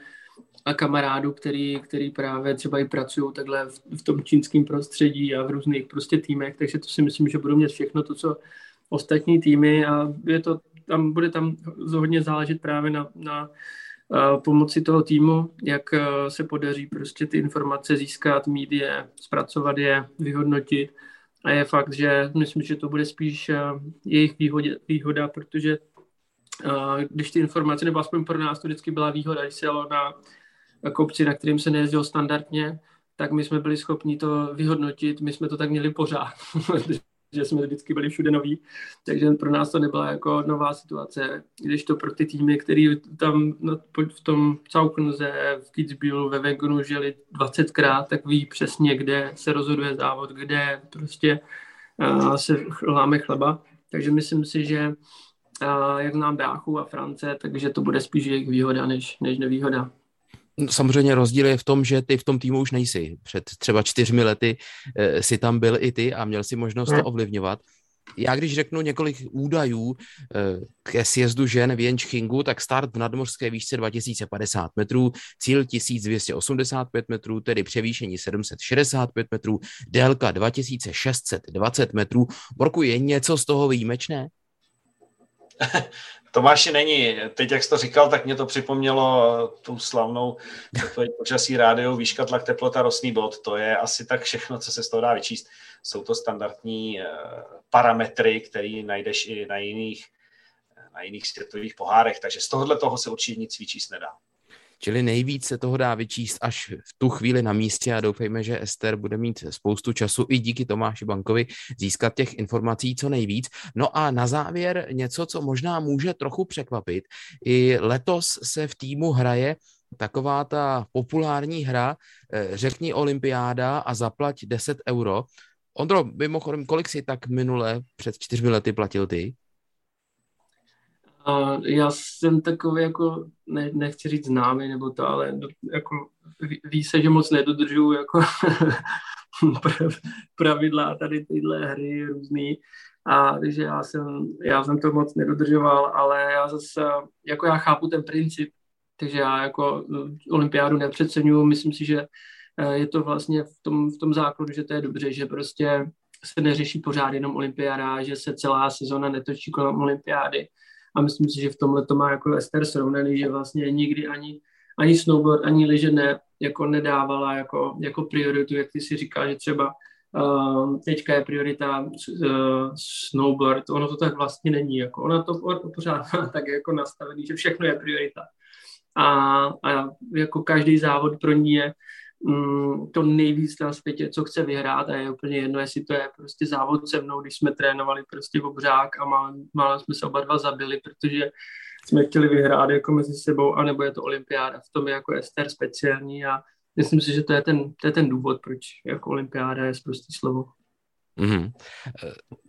a 0.65 0.75
kamarádů, 0.75 1.33
který, 1.33 1.81
který 1.81 2.11
právě 2.11 2.55
třeba 2.55 2.79
i 2.79 2.85
pracují 2.85 3.33
takhle 3.33 3.67
v, 3.67 3.99
v 3.99 4.03
tom 4.03 4.23
čínském 4.23 4.65
prostředí 4.65 5.35
a 5.35 5.43
v 5.43 5.51
různých 5.51 5.87
prostě 5.87 6.19
týmech, 6.19 6.57
takže 6.57 6.79
to 6.79 6.89
si 6.89 7.03
myslím, 7.03 7.29
že 7.29 7.39
budou 7.39 7.57
mít 7.57 7.69
všechno 7.69 8.03
to, 8.03 8.15
co 8.15 8.37
ostatní 8.89 9.41
týmy 9.41 9.87
a 9.87 10.13
je 10.27 10.41
to, 10.41 10.61
tam 10.89 11.13
bude 11.13 11.31
tam 11.31 11.57
hodně 11.91 12.23
záležet 12.23 12.61
právě 12.61 12.91
na, 12.91 13.09
na 13.15 13.51
pomoci 14.45 14.81
toho 14.83 15.03
týmu, 15.03 15.55
jak 15.63 15.95
eh, 15.95 16.31
se 16.31 16.45
podaří 16.45 16.87
prostě 16.87 17.27
ty 17.27 17.39
informace 17.39 17.97
získat, 17.97 18.47
mít 18.47 18.73
je, 18.73 19.09
zpracovat 19.21 19.79
je, 19.79 20.09
vyhodnotit. 20.19 20.95
A 21.45 21.51
je 21.51 21.65
fakt, 21.65 21.93
že 21.93 22.31
myslím, 22.39 22.63
že 22.63 22.77
to 22.77 22.89
bude 22.89 23.05
spíš 23.05 23.49
eh, 23.49 23.59
jejich 24.05 24.39
výhodě, 24.39 24.79
výhoda, 24.89 25.29
protože 25.29 25.79
eh, 26.65 27.05
když 27.11 27.31
ty 27.31 27.41
informace, 27.41 27.85
nebo 27.85 27.99
aspoň 27.99 28.25
pro 28.25 28.39
nás 28.39 28.59
to 28.59 28.69
vždycky 28.69 28.91
byla 28.91 29.11
výhoda, 29.11 29.43
když 29.43 29.55
se 29.55 29.67
jelo 29.67 29.89
na 29.89 30.13
kopci, 30.93 31.25
na 31.25 31.35
kterým 31.35 31.59
se 31.59 31.71
nejezdilo 31.71 32.05
standardně, 32.05 32.81
tak 33.17 33.33
my 33.33 33.45
jsme 33.45 33.61
byli 33.61 33.77
schopni 33.77 34.17
to 34.17 34.55
vyhodnotit, 34.55 35.21
my 35.21 35.33
jsme 35.33 35.49
to 35.49 35.57
tak 35.57 35.71
měli 35.71 35.91
pořád, 35.91 36.35
že 37.33 37.45
jsme 37.45 37.63
vždycky 37.63 37.95
byli 37.95 38.09
všude 38.09 38.31
noví, 38.31 38.61
takže 39.07 39.31
pro 39.31 39.51
nás 39.51 39.73
to 39.73 39.79
nebyla 39.79 40.11
jako 40.11 40.43
nová 40.47 40.75
situace, 40.75 41.45
když 41.63 41.85
to 41.85 41.97
pro 41.97 42.15
ty 42.15 42.27
týmy, 42.27 42.59
který 42.59 43.01
tam 43.17 43.53
v 43.97 44.21
tom 44.21 44.59
Cauknze, 44.69 45.59
v 45.63 45.71
Kitzbühelu, 45.71 46.29
ve 46.29 46.39
Wengenu 46.39 46.83
žili 46.83 47.15
20krát, 47.39 48.05
tak 48.05 48.27
ví 48.27 48.47
přesně, 48.47 48.97
kde 48.97 49.33
se 49.35 49.53
rozhoduje 49.53 49.95
závod, 49.95 50.31
kde 50.31 50.83
prostě 50.93 51.41
uh, 51.97 52.35
se 52.35 52.65
láme 52.87 53.19
chleba. 53.19 53.63
Takže 53.91 54.11
myslím 54.11 54.45
si, 54.45 54.65
že 54.65 54.89
uh, 54.89 55.99
jak 55.99 56.15
znám 56.15 56.37
Bráchu 56.37 56.79
a 56.79 56.85
France, 56.85 57.37
takže 57.43 57.71
to 57.71 57.81
bude 57.81 58.01
spíš 58.01 58.25
jejich 58.25 58.49
výhoda 58.49 58.87
než, 58.87 59.17
než 59.21 59.39
nevýhoda. 59.39 59.91
Samozřejmě 60.71 61.15
rozdíl 61.15 61.47
je 61.47 61.57
v 61.57 61.65
tom, 61.65 61.85
že 61.85 62.03
ty 62.03 62.17
v 62.17 62.25
tom 62.25 62.39
týmu 62.39 62.61
už 62.61 62.71
nejsi. 62.71 63.17
Před 63.23 63.45
třeba 63.59 63.83
čtyřmi 63.83 64.25
lety 64.25 64.57
e, 64.97 65.23
si 65.23 65.39
tam 65.39 65.59
byl 65.59 65.79
i 65.81 65.93
ty 65.93 66.15
a 66.15 66.25
měl 66.25 66.45
si 66.45 66.57
možnost 66.57 66.89
to 66.89 67.05
ovlivňovat. 67.05 67.61
Já 68.17 68.37
když 68.37 68.55
řeknu 68.55 68.81
několik 68.81 69.23
údajů 69.31 69.95
e, 69.95 70.61
ke 70.83 71.05
sjezdu 71.05 71.47
žen 71.47 71.77
v 71.77 71.81
Jenčchingu, 71.81 72.43
tak 72.43 72.61
start 72.61 72.97
v 72.97 72.99
nadmořské 72.99 73.51
výšce 73.51 73.77
2050 73.77 74.71
metrů, 74.77 75.13
cíl 75.39 75.65
1285 75.65 77.05
metrů, 77.09 77.41
tedy 77.41 77.63
převýšení 77.63 78.19
765 78.19 79.27
metrů, 79.31 79.61
délka 79.89 80.31
2620 80.31 81.93
metrů. 81.93 82.27
Borku, 82.57 82.83
je 82.83 82.99
něco 82.99 83.39
z 83.39 83.45
toho 83.45 83.69
výjimečné? 83.69 84.29
Tomáši 86.31 86.73
není. 86.73 87.17
Teď, 87.35 87.51
jak 87.51 87.63
jsi 87.63 87.71
to 87.71 87.79
říkal, 87.79 88.11
tak 88.11 88.25
mě 88.25 88.35
to 88.35 88.47
připomnělo 88.47 89.49
tu 89.63 89.79
slavnou 89.79 90.37
počasí 91.19 91.57
rádio, 91.57 91.97
výška, 91.97 92.25
tlak, 92.25 92.45
teplota, 92.45 92.83
rostný 92.83 93.13
bod. 93.13 93.43
To 93.43 93.57
je 93.57 93.77
asi 93.77 94.07
tak 94.07 94.23
všechno, 94.23 94.59
co 94.59 94.73
se 94.73 94.83
z 94.83 94.89
toho 94.89 95.01
dá 95.01 95.15
vyčíst. 95.15 95.49
Jsou 95.83 96.05
to 96.05 96.15
standardní 96.15 97.01
eh, 97.01 97.07
parametry, 97.71 98.41
které 98.41 98.83
najdeš 98.83 99.27
i 99.27 99.47
na 99.47 99.59
jiných, 99.59 100.07
na 100.95 101.03
jiných 101.03 101.27
světových 101.27 101.75
pohárech, 101.75 102.21
takže 102.21 102.41
z 102.41 102.49
tohohle 102.49 102.79
toho 102.79 102.99
se 102.99 103.11
určitě 103.11 103.41
nic 103.41 103.59
vyčíst 103.59 103.91
nedá. 103.91 104.09
Čili 104.79 105.03
nejvíc 105.03 105.47
se 105.47 105.59
toho 105.59 105.77
dá 105.77 105.95
vyčíst 105.95 106.39
až 106.41 106.69
v 106.69 106.99
tu 106.99 107.09
chvíli 107.09 107.43
na 107.43 107.53
místě 107.53 107.95
a 107.95 108.01
doufejme, 108.01 108.43
že 108.43 108.63
Ester 108.63 108.97
bude 108.97 109.17
mít 109.17 109.45
spoustu 109.51 109.93
času 109.93 110.27
i 110.29 110.39
díky 110.39 110.65
Tomáši 110.65 111.05
Bankovi 111.05 111.47
získat 111.79 112.15
těch 112.15 112.35
informací 112.35 112.97
co 112.97 113.09
nejvíc. 113.09 113.49
No 113.75 113.97
a 113.97 114.11
na 114.11 114.27
závěr 114.27 114.89
něco, 114.93 115.27
co 115.27 115.43
možná 115.43 115.81
může 115.81 116.15
trochu 116.15 116.45
překvapit. 116.45 117.05
I 117.45 117.79
letos 117.81 118.39
se 118.43 118.69
v 118.69 118.75
týmu 118.75 119.13
hraje 119.13 119.57
taková 119.97 120.45
ta 120.45 120.87
populární 120.93 121.65
hra 121.65 121.97
eh, 122.33 122.57
Řekni 122.57 122.95
olympiáda 122.95 123.79
a 123.79 123.95
zaplať 123.95 124.45
10 124.45 124.79
euro. 124.89 125.25
Ondro, 125.75 126.05
mimochodem, 126.05 126.67
kolik 126.67 126.89
si 126.89 127.03
tak 127.03 127.29
minule 127.29 127.81
před 127.97 128.19
čtyřmi 128.19 128.49
lety 128.49 128.73
platil 128.73 129.07
ty? 129.07 129.35
Já 131.65 131.91
jsem 131.91 132.41
takový 132.41 132.83
jako, 132.83 133.27
ne, 133.47 133.71
nechci 133.75 134.09
říct 134.09 134.27
známý 134.27 134.69
nebo 134.69 134.91
to, 134.91 135.09
ale 135.09 135.33
do, 135.33 135.49
jako 135.73 136.09
ví, 136.41 136.61
ví 136.65 136.85
se, 136.85 137.03
že 137.03 137.11
moc 137.11 137.31
nedodržuju 137.31 137.93
jako 137.93 138.21
pravidla 140.37 140.95
tady 140.95 141.25
tyhle 141.25 141.67
hry 141.67 142.05
různý. 142.05 142.59
A 143.07 143.39
takže 143.39 143.63
já 143.63 143.83
jsem, 143.83 144.37
já 144.45 144.65
jsem 144.65 144.79
to 144.79 144.93
moc 144.93 145.15
nedodržoval, 145.15 145.87
ale 145.87 146.33
já 146.33 146.49
zase, 146.49 146.83
jako 147.27 147.47
já 147.47 147.57
chápu 147.57 147.89
ten 147.89 148.03
princip, 148.03 148.53
takže 148.97 149.19
já 149.19 149.43
jako 149.43 149.87
olympiádu 150.31 150.77
nepřeceňuju, 150.77 151.45
myslím 151.45 151.73
si, 151.73 151.85
že 151.85 152.07
eh, 152.57 152.79
je 152.79 152.87
to 152.87 153.03
vlastně 153.03 153.45
v 153.45 153.63
tom, 153.63 153.91
v 153.91 153.99
tom 153.99 154.15
základu, 154.15 154.53
že 154.53 154.65
to 154.65 154.75
je 154.75 154.81
dobře, 154.81 155.13
že 155.13 155.27
prostě 155.27 155.91
se 156.25 156.41
neřeší 156.41 156.81
pořád 156.81 157.13
jenom 157.13 157.37
olympiáda, 157.37 158.03
že 158.03 158.17
se 158.17 158.35
celá 158.35 158.71
sezona 158.71 159.09
netočí 159.09 159.51
kolem 159.51 159.81
olympiády, 159.81 160.49
a 160.99 161.01
myslím 161.01 161.31
si, 161.31 161.41
že 161.41 161.51
v 161.51 161.57
tomhle 161.57 161.87
to 161.87 161.95
má 161.95 162.11
jako 162.11 162.35
Ester 162.35 162.65
srovnaný, 162.65 163.19
že 163.19 163.29
vlastně 163.29 163.71
nikdy 163.71 164.07
ani, 164.07 164.41
ani 164.79 164.99
snowboard, 164.99 165.45
ani 165.45 165.67
lyže 165.67 165.91
ne, 165.91 166.21
jako 166.41 166.67
nedávala 166.67 167.35
jako, 167.35 167.77
jako 167.81 168.03
prioritu, 168.03 168.55
jak 168.55 168.67
ty 168.73 168.81
si 168.81 168.97
říká, 168.97 169.29
že 169.29 169.37
třeba 169.37 169.73
uh, 170.13 170.81
teďka 170.81 171.15
je 171.15 171.25
priorita 171.25 171.81
uh, 171.81 171.91
snowboard, 173.11 173.71
ono 173.71 173.89
to 173.89 173.97
tak 173.97 174.17
vlastně 174.17 174.51
není, 174.51 174.77
jako 174.77 175.03
ona 175.03 175.23
to, 175.23 175.33
ona 175.33 175.59
to 175.59 175.69
pořád 175.69 176.13
má 176.13 176.27
tak 176.27 176.49
jako 176.49 176.73
nastavený, 176.73 177.27
že 177.27 177.35
všechno 177.35 177.67
je 177.67 177.75
priorita. 177.75 178.23
A, 178.97 179.07
a 179.47 179.89
jako 180.15 180.43
každý 180.43 180.79
závod 180.79 181.21
pro 181.21 181.33
ní 181.33 181.53
je 181.53 181.75
mm, 182.21 182.91
to 182.91 183.03
nejvíc 183.03 183.55
na 183.61 183.73
světě, 183.73 184.09
co 184.09 184.25
chce 184.25 184.43
vyhrát 184.43 184.89
a 184.89 184.97
je 184.97 185.11
úplně 185.11 185.37
jedno, 185.37 185.61
jestli 185.61 185.85
to 185.85 185.95
je 185.95 186.09
prostě 186.17 186.47
závod 186.47 186.89
se 186.89 187.01
mnou, 187.01 187.21
když 187.21 187.37
jsme 187.37 187.55
trénovali 187.55 188.03
prostě 188.11 188.43
obřák 188.43 189.01
a 189.01 189.05
málo 189.55 189.81
jsme 189.81 189.95
se 189.95 190.07
oba 190.07 190.21
dva 190.21 190.39
zabili, 190.39 190.81
protože 190.85 191.31
jsme 191.87 192.05
chtěli 192.05 192.29
vyhrát 192.29 192.71
jako 192.71 192.93
mezi 192.93 193.15
sebou, 193.15 193.55
anebo 193.55 193.83
je 193.83 193.93
to 193.93 194.03
olympiáda. 194.03 194.59
V 194.59 194.73
tom 194.73 194.89
je 194.89 194.95
jako 194.95 195.13
Ester 195.13 195.49
speciální 195.51 196.25
a 196.25 196.41
myslím 196.77 197.01
si, 197.01 197.13
že 197.13 197.23
to 197.23 197.33
je 197.33 197.43
ten, 197.43 197.75
to 197.81 197.87
je 197.87 197.93
ten 197.93 198.09
důvod, 198.09 198.41
proč 198.45 198.59
jako 198.87 199.11
olympiáda 199.11 199.65
je 199.65 199.73
prostě 199.85 200.13
slovo. 200.19 200.45
Mm-hmm. 201.19 201.53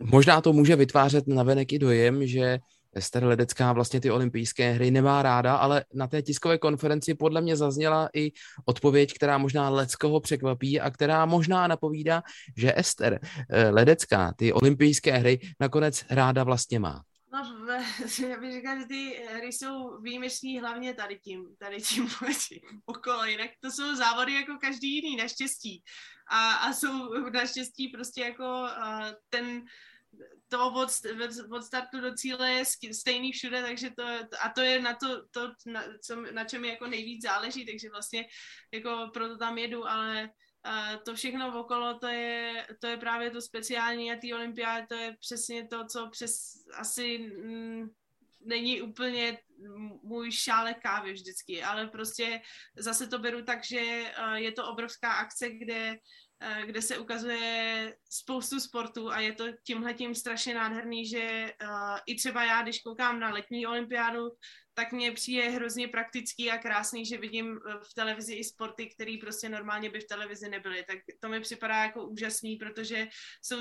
Možná 0.02 0.40
to 0.40 0.52
může 0.52 0.76
vytvářet 0.76 1.26
navenek 1.26 1.72
i 1.72 1.78
dojem, 1.78 2.26
že 2.26 2.58
Ester 2.92 3.24
Ledecká 3.24 3.72
vlastně 3.72 4.00
ty 4.00 4.10
olympijské 4.10 4.72
hry 4.72 4.90
nemá 4.90 5.22
ráda, 5.22 5.56
ale 5.56 5.84
na 5.94 6.06
té 6.06 6.22
tiskové 6.22 6.58
konferenci 6.58 7.14
podle 7.14 7.40
mě 7.40 7.56
zazněla 7.56 8.08
i 8.14 8.32
odpověď, 8.64 9.14
která 9.14 9.38
možná 9.38 9.68
Leckoho 9.68 10.20
překvapí 10.20 10.80
a 10.80 10.90
která 10.90 11.26
možná 11.26 11.66
napovídá, 11.66 12.22
že 12.56 12.72
Ester 12.76 13.20
eh, 13.50 13.70
Ledecká 13.70 14.34
ty 14.36 14.52
olympijské 14.52 15.12
hry 15.12 15.40
nakonec 15.60 16.04
ráda 16.10 16.44
vlastně 16.44 16.78
má. 16.78 17.02
No, 17.32 17.66
já 18.28 18.40
bych 18.40 18.52
říkal, 18.52 18.78
že 18.78 18.86
ty 18.86 19.22
hry 19.34 19.46
jsou 19.46 20.00
výjimečný 20.00 20.60
hlavně 20.60 20.94
tady 20.94 21.18
tím, 21.18 21.56
tady 21.58 21.76
tím 21.76 22.08
okolo, 22.86 23.24
jinak 23.24 23.50
to 23.60 23.70
jsou 23.70 23.96
závody 23.96 24.34
jako 24.34 24.58
každý 24.60 24.94
jiný, 24.94 25.16
naštěstí. 25.16 25.82
A, 26.30 26.52
a 26.52 26.72
jsou 26.72 27.12
naštěstí 27.32 27.88
prostě 27.88 28.20
jako 28.20 28.44
uh, 28.44 29.04
ten 29.28 29.62
to 30.48 30.72
od, 30.72 30.90
od 31.50 31.62
startu 31.62 32.00
do 32.00 32.14
cíle 32.14 32.52
je 32.52 32.64
stejný 32.94 33.32
všude, 33.32 33.62
takže 33.62 33.90
to, 33.90 34.04
a 34.40 34.48
to 34.54 34.60
je 34.60 34.82
na 34.82 34.94
to, 34.94 35.26
to 35.30 35.52
na, 35.66 35.84
co, 36.02 36.20
na 36.20 36.44
čem 36.44 36.64
je 36.64 36.70
jako 36.70 36.86
nejvíc 36.86 37.22
záleží, 37.22 37.66
takže 37.66 37.90
vlastně 37.90 38.26
jako 38.72 39.10
proto 39.12 39.38
tam 39.38 39.58
jedu, 39.58 39.88
ale 39.88 40.30
uh, 40.66 41.02
to 41.04 41.14
všechno 41.14 41.60
okolo, 41.60 41.98
to 41.98 42.06
je, 42.06 42.66
to 42.80 42.86
je 42.86 42.96
právě 42.96 43.30
to 43.30 43.40
speciální 43.40 44.12
a 44.12 44.16
ty 44.16 44.34
olympiády, 44.34 44.86
to 44.86 44.94
je 44.94 45.16
přesně 45.20 45.66
to, 45.66 45.86
co 45.86 46.10
přes 46.10 46.34
asi 46.74 47.18
mm, 47.18 47.90
není 48.40 48.82
úplně 48.82 49.38
můj 50.02 50.32
šálek 50.32 50.82
kávy 50.82 51.12
vždycky, 51.12 51.62
ale 51.62 51.86
prostě 51.86 52.40
zase 52.76 53.06
to 53.06 53.18
beru 53.18 53.42
tak, 53.44 53.64
že 53.64 54.12
je 54.34 54.52
to 54.52 54.68
obrovská 54.68 55.12
akce, 55.12 55.50
kde 55.50 55.98
kde 56.64 56.82
se 56.82 56.98
ukazuje 56.98 57.96
spoustu 58.10 58.60
sportů 58.60 59.10
a 59.10 59.20
je 59.20 59.32
to 59.32 59.44
tímhle 59.66 59.94
tím 59.94 60.14
strašně 60.14 60.54
nádherný, 60.54 61.06
že 61.06 61.52
uh, 61.62 61.98
i 62.06 62.14
třeba 62.14 62.44
já, 62.44 62.62
když 62.62 62.82
koukám 62.82 63.20
na 63.20 63.32
letní 63.32 63.66
olympiádu, 63.66 64.30
tak 64.80 64.92
mně 64.92 65.12
přijde 65.12 65.48
hrozně 65.48 65.88
praktický 65.88 66.50
a 66.50 66.58
krásný, 66.58 67.06
že 67.06 67.18
vidím 67.18 67.56
eh, 67.56 67.72
v 67.82 67.94
televizi 67.94 68.34
i 68.34 68.44
sporty, 68.44 68.86
které 68.86 69.16
prostě 69.20 69.48
normálně 69.48 69.90
by 69.90 70.00
v 70.00 70.06
televizi 70.06 70.48
nebyly. 70.48 70.84
Tak 70.88 70.98
to 71.20 71.28
mi 71.28 71.40
připadá 71.40 71.84
jako 71.84 72.06
úžasný, 72.06 72.56
protože 72.56 73.08
jsou, 73.42 73.56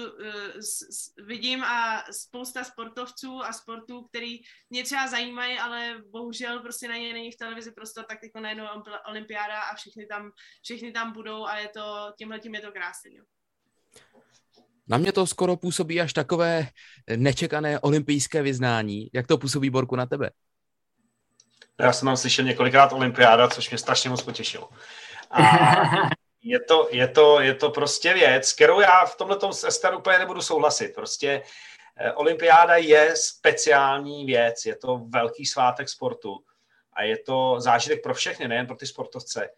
s, 0.60 0.80
vidím 1.26 1.64
a 1.64 2.04
spousta 2.12 2.64
sportovců 2.64 3.44
a 3.44 3.54
sportů, 3.54 4.04
který 4.04 4.40
mě 4.70 4.84
třeba 4.84 5.08
zajímají, 5.08 5.58
ale 5.58 6.04
bohužel 6.10 6.60
prostě 6.60 6.88
na 6.88 6.98
ně 6.98 7.14
není 7.14 7.32
v 7.32 7.38
televizi 7.38 7.72
prostor, 7.72 8.06
tak 8.06 8.24
jako 8.24 8.40
najednou 8.40 8.66
olympiáda 9.10 9.62
a 9.62 9.76
všichni 9.76 10.06
tam, 10.06 10.32
všichni 10.64 10.92
tam 10.92 11.14
budou 11.14 11.46
a 11.46 11.58
je 11.58 11.68
to, 11.68 12.14
tímhle 12.18 12.40
tím 12.40 12.56
je 12.56 12.62
to 12.62 12.72
krásný. 12.72 13.16
Jo. 13.16 13.24
Na 14.88 14.98
mě 14.98 15.12
to 15.12 15.28
skoro 15.28 15.58
působí 15.58 16.02
až 16.02 16.14
takové 16.14 16.68
nečekané 17.16 17.80
olympijské 17.80 18.42
vyznání. 18.42 19.10
Jak 19.14 19.28
to 19.28 19.38
působí, 19.38 19.70
Borku, 19.70 19.96
na 19.96 20.06
tebe? 20.06 20.30
Já 21.80 21.94
jsem 21.94 22.06
tam 22.06 22.18
slyšel 22.18 22.46
několikrát 22.46 22.94
olympiáda, 22.94 23.48
což 23.48 23.70
mě 23.70 23.78
strašně 23.78 24.10
moc 24.10 24.22
potěšilo. 24.22 24.70
A 25.32 25.42
je 26.42 26.60
to, 26.60 26.88
je, 26.92 27.08
to, 27.08 27.42
je 27.42 27.54
to 27.54 27.70
prostě 27.70 28.14
věc, 28.14 28.54
kterou 28.54 28.80
já 28.80 29.06
v 29.06 29.16
tomhle 29.16 29.54
s 29.54 29.64
Ester 29.64 29.96
úplně 29.96 30.20
nebudu 30.20 30.42
souhlasit. 30.42 30.96
Prostě 30.96 31.44
eh, 31.98 32.14
olympiáda 32.14 32.76
je 32.76 33.14
speciální 33.16 34.26
věc, 34.26 34.66
je 34.66 34.76
to 34.76 34.98
velký 34.98 35.46
svátek 35.46 35.90
sportu 35.90 36.44
a 36.94 37.04
je 37.04 37.18
to 37.18 37.56
zážitek 37.60 38.04
pro 38.04 38.14
všechny, 38.14 38.48
nejen 38.48 38.68
pro 38.68 38.76
ty 38.76 38.88
sportovce, 38.88 39.50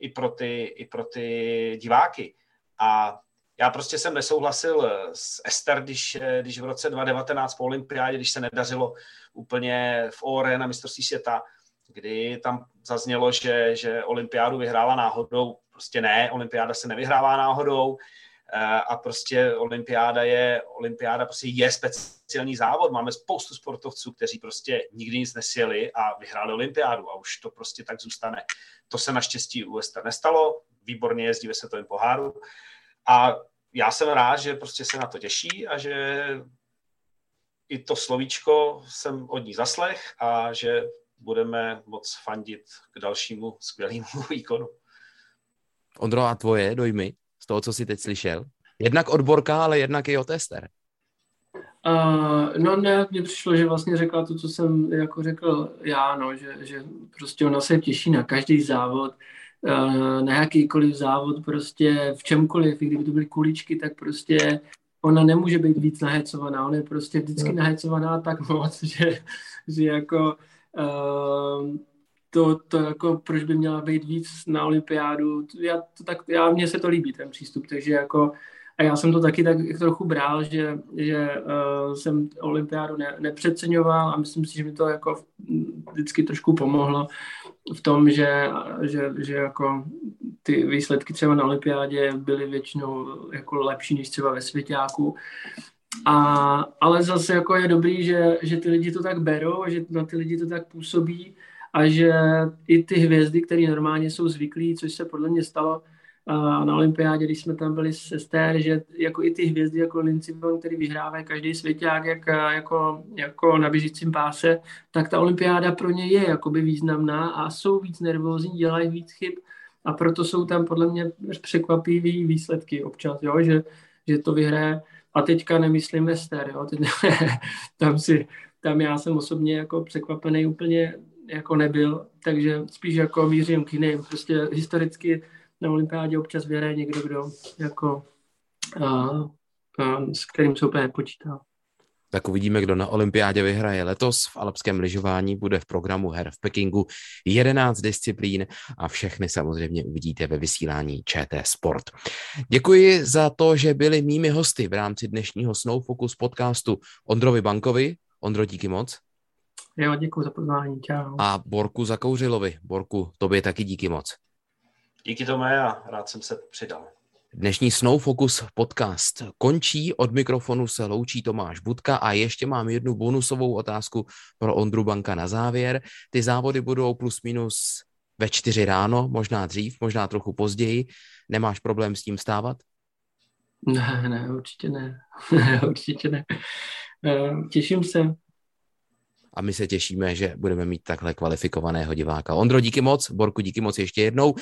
i 0.00 0.08
pro 0.08 0.28
ty, 0.28 0.64
i 0.64 0.84
pro 0.84 1.04
ty 1.04 1.78
diváky. 1.80 2.34
A 2.78 3.20
já 3.60 3.70
prostě 3.70 3.98
jsem 3.98 4.14
nesouhlasil 4.14 4.90
s 5.12 5.40
Ester, 5.44 5.82
když, 5.82 6.14
eh, 6.14 6.38
když 6.42 6.60
v 6.60 6.64
roce 6.64 6.90
2019 6.90 7.54
po 7.54 7.64
olympiádě, 7.64 8.16
když 8.16 8.30
se 8.30 8.40
nedařilo 8.40 8.94
úplně 9.32 10.08
v 10.10 10.22
ORE 10.22 10.58
na 10.58 10.66
mistrovství 10.66 11.04
světa, 11.04 11.42
kdy 11.88 12.40
tam 12.42 12.64
zaznělo, 12.86 13.32
že, 13.32 13.76
že 13.76 14.04
olympiádu 14.04 14.58
vyhrála 14.58 14.94
náhodou. 14.94 15.58
Prostě 15.70 16.00
ne, 16.00 16.30
olympiáda 16.30 16.74
se 16.74 16.88
nevyhrává 16.88 17.36
náhodou 17.36 17.96
eh, 18.52 18.80
a 18.88 18.96
prostě 18.96 19.54
olympiáda 19.54 20.22
je, 20.22 20.62
olympiáda 20.62 21.24
prostě 21.24 21.48
je 21.48 21.72
speciální 21.72 22.56
závod. 22.56 22.92
Máme 22.92 23.12
spoustu 23.12 23.54
sportovců, 23.54 24.12
kteří 24.12 24.38
prostě 24.38 24.80
nikdy 24.92 25.18
nic 25.18 25.34
nesjeli 25.34 25.92
a 25.92 26.18
vyhráli 26.18 26.52
olympiádu 26.52 27.10
a 27.10 27.18
už 27.18 27.36
to 27.36 27.50
prostě 27.50 27.84
tak 27.84 28.00
zůstane. 28.00 28.42
To 28.88 28.98
se 28.98 29.12
naštěstí 29.12 29.64
u 29.64 29.78
Ester 29.78 30.04
nestalo, 30.04 30.60
výborně 30.82 31.24
jezdí 31.24 31.48
ve 31.48 31.54
světovém 31.54 31.84
poháru 31.84 32.34
a 33.08 33.36
já 33.74 33.90
jsem 33.90 34.08
rád, 34.08 34.36
že 34.36 34.54
prostě 34.54 34.84
se 34.84 34.98
na 34.98 35.06
to 35.06 35.18
těší 35.18 35.68
a 35.68 35.78
že 35.78 36.24
i 37.68 37.78
to 37.78 37.96
slovíčko 37.96 38.82
jsem 38.88 39.30
od 39.30 39.38
ní 39.38 39.54
zaslech 39.54 40.14
a 40.18 40.52
že 40.52 40.82
budeme 41.18 41.82
moc 41.86 42.18
fandit 42.24 42.62
k 42.90 43.00
dalšímu 43.00 43.56
skvělému 43.60 44.04
výkonu. 44.30 44.68
Ondro, 45.98 46.22
a 46.22 46.34
tvoje 46.34 46.74
dojmy 46.74 47.12
z 47.38 47.46
toho, 47.46 47.60
co 47.60 47.72
jsi 47.72 47.86
teď 47.86 48.00
slyšel? 48.00 48.44
Jednak 48.78 49.08
odborka, 49.08 49.64
ale 49.64 49.78
jednak 49.78 50.08
i 50.08 50.18
o 50.18 50.24
tester. 50.24 50.68
Uh, 51.86 52.58
no 52.58 52.76
ne, 52.76 53.06
mně 53.10 53.22
přišlo, 53.22 53.56
že 53.56 53.66
vlastně 53.66 53.96
řekla 53.96 54.26
to, 54.26 54.34
co 54.34 54.48
jsem 54.48 54.92
jako 54.92 55.22
řekl 55.22 55.76
já, 55.82 56.16
no, 56.16 56.36
že, 56.36 56.56
že 56.60 56.84
prostě 57.18 57.46
ona 57.46 57.60
se 57.60 57.78
těší 57.78 58.10
na 58.10 58.22
každý 58.22 58.62
závod, 58.62 59.10
uh, 59.10 59.18
na 60.24 60.40
jakýkoliv 60.40 60.94
závod, 60.94 61.44
prostě 61.44 62.14
v 62.18 62.22
čemkoliv, 62.22 62.82
i 62.82 62.86
kdyby 62.86 63.04
to 63.04 63.10
byly 63.10 63.26
kuličky, 63.26 63.76
tak 63.76 63.94
prostě 63.94 64.60
ona 65.02 65.24
nemůže 65.24 65.58
být 65.58 65.78
víc 65.78 66.00
nahecovaná, 66.00 66.66
ona 66.66 66.76
je 66.76 66.82
prostě 66.82 67.20
vždycky 67.20 67.48
no. 67.48 67.54
nahecovaná 67.54 68.20
tak 68.20 68.48
moc, 68.48 68.82
že, 68.82 69.22
že 69.68 69.84
jako 69.84 70.36
uh, 70.78 71.76
to, 72.30 72.58
to 72.68 72.78
jako, 72.78 73.16
proč 73.16 73.44
by 73.44 73.54
měla 73.54 73.80
být 73.80 74.04
víc 74.04 74.28
na 74.46 74.64
olympiádu, 74.64 75.46
já, 75.60 75.82
to 75.98 76.04
tak, 76.04 76.18
já, 76.28 76.50
mně 76.50 76.68
se 76.68 76.78
to 76.78 76.88
líbí, 76.88 77.12
ten 77.12 77.30
přístup, 77.30 77.66
takže 77.66 77.92
jako 77.92 78.32
a 78.78 78.82
já 78.82 78.96
jsem 78.96 79.12
to 79.12 79.20
taky 79.20 79.44
tak 79.44 79.56
trochu 79.78 80.04
bral, 80.04 80.42
že, 80.44 80.78
že 80.96 81.28
uh, 81.28 81.94
jsem 81.94 82.28
olympiádu 82.40 82.96
ne, 82.96 83.16
nepřeceňoval 83.18 84.08
a 84.08 84.16
myslím 84.16 84.44
si, 84.44 84.54
že 84.54 84.64
mi 84.64 84.72
to 84.72 84.88
jako 84.88 85.24
vždycky 85.92 86.22
trošku 86.22 86.54
pomohlo 86.54 87.06
v 87.76 87.80
tom, 87.80 88.10
že, 88.10 88.50
že, 88.82 89.14
že 89.18 89.34
jako 89.34 89.84
ty 90.42 90.66
výsledky 90.66 91.12
třeba 91.12 91.34
na 91.34 91.44
olympiádě 91.44 92.12
byly 92.12 92.46
většinou 92.46 93.06
jako 93.32 93.56
lepší 93.56 93.94
než 93.94 94.10
třeba 94.10 94.32
ve 94.32 94.40
svěťáku. 94.40 95.14
A, 96.04 96.56
ale 96.80 97.02
zase 97.02 97.34
jako 97.34 97.54
je 97.54 97.68
dobrý, 97.68 98.04
že, 98.04 98.38
že 98.42 98.56
ty 98.56 98.70
lidi 98.70 98.92
to 98.92 99.02
tak 99.02 99.20
berou, 99.20 99.64
že 99.68 99.84
na 99.90 100.04
ty 100.04 100.16
lidi 100.16 100.36
to 100.36 100.46
tak 100.46 100.66
působí 100.66 101.34
a 101.72 101.86
že 101.88 102.12
i 102.68 102.82
ty 102.82 102.94
hvězdy, 102.94 103.42
které 103.42 103.68
normálně 103.68 104.10
jsou 104.10 104.28
zvyklí, 104.28 104.76
což 104.76 104.92
se 104.92 105.04
podle 105.04 105.28
mě 105.28 105.42
stalo, 105.42 105.82
na 106.36 106.76
olympiádě, 106.76 107.24
když 107.24 107.40
jsme 107.40 107.54
tam 107.54 107.74
byli 107.74 107.92
s 107.92 108.12
Ester, 108.12 108.60
že 108.60 108.82
jako 108.98 109.22
i 109.22 109.30
ty 109.30 109.46
hvězdy 109.46 109.78
jako 109.78 110.02
Vonn, 110.34 110.58
který 110.58 110.76
vyhrává 110.76 111.22
každý 111.22 111.54
svěťák 111.54 112.04
jak, 112.04 112.26
jako, 112.26 113.04
jako 113.16 113.58
na 113.58 113.70
běžícím 113.70 114.12
páse, 114.12 114.60
tak 114.90 115.08
ta 115.08 115.20
olympiáda 115.20 115.72
pro 115.72 115.90
ně 115.90 116.06
je 116.06 116.28
jakoby 116.28 116.60
významná 116.60 117.28
a 117.28 117.50
jsou 117.50 117.80
víc 117.80 118.00
nervózní, 118.00 118.58
dělají 118.58 118.88
víc 118.88 119.12
chyb 119.12 119.32
a 119.84 119.92
proto 119.92 120.24
jsou 120.24 120.44
tam 120.44 120.64
podle 120.64 120.92
mě 120.92 121.12
překvapivý 121.40 122.24
výsledky 122.24 122.84
občas, 122.84 123.22
jo? 123.22 123.42
Že, 123.42 123.62
že 124.08 124.18
to 124.18 124.32
vyhraje 124.32 124.80
a 125.14 125.22
teďka 125.22 125.58
nemyslím 125.58 126.08
Ester, 126.08 126.50
jo? 126.54 126.64
Teď, 126.64 126.80
tam, 127.76 127.98
si, 127.98 128.26
tam 128.60 128.80
já 128.80 128.98
jsem 128.98 129.16
osobně 129.16 129.56
jako 129.56 129.84
překvapený 129.84 130.46
úplně 130.46 130.94
jako 131.26 131.56
nebyl, 131.56 132.06
takže 132.24 132.62
spíš 132.66 132.94
jako 132.94 133.28
mířím 133.28 133.64
k 133.64 133.72
jiným, 133.72 134.04
prostě 134.04 134.48
historicky 134.52 135.22
na 135.60 135.70
olympiádě 135.70 136.18
občas 136.18 136.46
vyhraje 136.46 136.74
někdo, 136.74 137.02
kdo 137.02 137.30
jako, 137.58 138.02
a, 138.84 138.88
a, 139.78 140.14
s 140.14 140.24
kterým 140.24 140.56
se 140.56 140.66
úplně 140.66 140.88
počítá. 140.88 141.40
Tak 142.10 142.28
uvidíme, 142.28 142.60
kdo 142.60 142.74
na 142.74 142.86
olympiádě 142.86 143.42
vyhraje 143.42 143.84
letos. 143.84 144.24
V 144.24 144.36
alpském 144.36 144.80
lyžování 144.80 145.36
bude 145.36 145.60
v 145.60 145.66
programu 145.66 146.10
her 146.10 146.30
v 146.30 146.40
Pekingu 146.40 146.86
11 147.24 147.80
disciplín 147.80 148.46
a 148.78 148.88
všechny 148.88 149.28
samozřejmě 149.28 149.84
uvidíte 149.84 150.26
ve 150.26 150.38
vysílání 150.38 151.02
ČT 151.04 151.46
Sport. 151.46 151.82
Děkuji 152.48 153.04
za 153.04 153.30
to, 153.30 153.56
že 153.56 153.74
byli 153.74 154.02
mými 154.02 154.28
hosty 154.28 154.68
v 154.68 154.72
rámci 154.72 155.08
dnešního 155.08 155.54
Snow 155.54 155.84
Focus 155.84 156.14
podcastu 156.14 156.78
Ondrovi 157.06 157.42
Bankovi. 157.42 157.96
Ondro, 158.20 158.44
díky 158.44 158.68
moc. 158.68 158.98
Jo, 159.76 159.94
děkuji 159.94 160.22
za 160.22 160.30
pozvání, 160.30 160.80
čau. 160.80 161.16
A 161.18 161.42
Borku 161.46 161.84
Zakouřilovi. 161.84 162.58
Borku, 162.62 163.10
tobě 163.18 163.42
taky 163.42 163.64
díky 163.64 163.88
moc. 163.88 164.14
Díky 165.04 165.26
tomu 165.26 165.42
a 165.42 165.82
rád 165.90 166.08
jsem 166.08 166.22
se 166.22 166.38
přidal. 166.50 166.88
Dnešní 167.34 167.70
Snow 167.70 168.02
Focus 168.02 168.44
podcast 168.54 169.22
končí. 169.38 169.94
Od 169.94 170.12
mikrofonu 170.12 170.66
se 170.66 170.84
loučí 170.84 171.22
Tomáš 171.22 171.60
Budka 171.60 171.96
a 171.96 172.12
ještě 172.12 172.46
mám 172.46 172.68
jednu 172.68 172.94
bonusovou 172.94 173.54
otázku 173.54 174.06
pro 174.38 174.54
Ondru 174.54 174.84
Banka 174.84 175.14
na 175.14 175.28
závěr. 175.28 175.82
Ty 176.10 176.22
závody 176.22 176.60
budou 176.60 176.94
plus 176.94 177.22
minus 177.22 177.82
ve 178.18 178.28
čtyři 178.28 178.64
ráno, 178.64 179.08
možná 179.08 179.46
dřív, 179.46 179.76
možná 179.80 180.08
trochu 180.08 180.32
později. 180.32 180.86
Nemáš 181.28 181.58
problém 181.60 181.96
s 181.96 182.02
tím 182.02 182.18
stávat? 182.18 182.56
Ne, 183.66 184.08
ne, 184.08 184.28
určitě 184.34 184.68
ne. 184.68 184.98
určitě 185.66 186.08
ne. 186.08 186.24
Eh, 187.04 187.30
těším 187.52 187.84
se. 187.84 188.14
A 189.34 189.42
my 189.42 189.52
se 189.52 189.66
těšíme, 189.66 190.14
že 190.14 190.34
budeme 190.36 190.64
mít 190.64 190.82
takhle 190.82 191.14
kvalifikovaného 191.14 191.94
diváka. 191.94 192.34
Ondro, 192.34 192.60
díky 192.60 192.80
moc, 192.80 193.10
Borku, 193.10 193.40
díky 193.40 193.60
moc 193.60 193.78
ještě 193.78 194.02
jednou. 194.02 194.34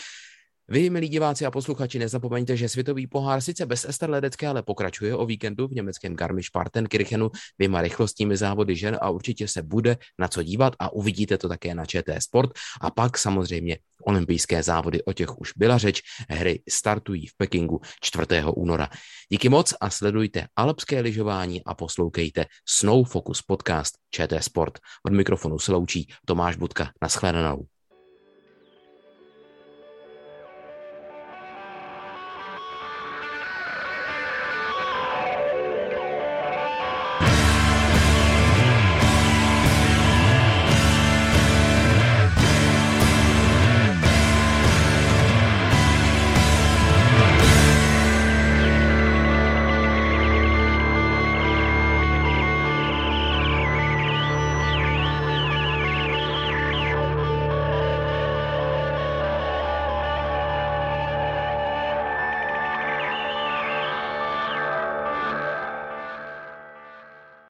Vy, 0.68 0.90
milí 0.90 1.08
diváci 1.08 1.46
a 1.46 1.50
posluchači, 1.50 1.98
nezapomeňte, 1.98 2.56
že 2.56 2.68
světový 2.68 3.06
pohár 3.06 3.40
sice 3.40 3.66
bez 3.66 3.84
Ester 3.84 4.10
Ledecké, 4.10 4.48
ale 4.48 4.62
pokračuje 4.62 5.16
o 5.16 5.26
víkendu 5.26 5.68
v 5.68 5.72
německém 5.72 6.16
Garmisch-Partenkirchenu 6.16 7.30
dvěma 7.58 7.82
rychlostními 7.82 8.36
závody 8.36 8.76
žen 8.76 8.98
a 9.00 9.10
určitě 9.10 9.48
se 9.48 9.62
bude 9.62 9.96
na 10.18 10.28
co 10.28 10.42
dívat 10.42 10.76
a 10.78 10.92
uvidíte 10.92 11.38
to 11.38 11.48
také 11.48 11.74
na 11.74 11.86
ČT 11.86 12.22
Sport. 12.22 12.50
A 12.80 12.90
pak 12.90 13.18
samozřejmě 13.18 13.78
olympijské 14.06 14.62
závody, 14.62 15.04
o 15.04 15.12
těch 15.12 15.38
už 15.38 15.52
byla 15.56 15.78
řeč, 15.78 16.02
hry 16.28 16.62
startují 16.68 17.26
v 17.26 17.36
Pekingu 17.36 17.80
4. 18.02 18.26
února. 18.56 18.88
Díky 19.28 19.48
moc 19.48 19.74
a 19.80 19.90
sledujte 19.90 20.46
alpské 20.56 21.00
lyžování 21.00 21.64
a 21.64 21.74
poslouchejte 21.74 22.46
Snow 22.68 23.08
Focus 23.08 23.42
podcast 23.42 23.94
ČT 24.10 24.44
Sport. 24.44 24.78
Od 25.06 25.12
mikrofonu 25.12 25.58
se 25.58 25.72
loučí 25.72 26.08
Tomáš 26.24 26.56
Budka. 26.56 26.90
Naschledanou. 27.02 27.66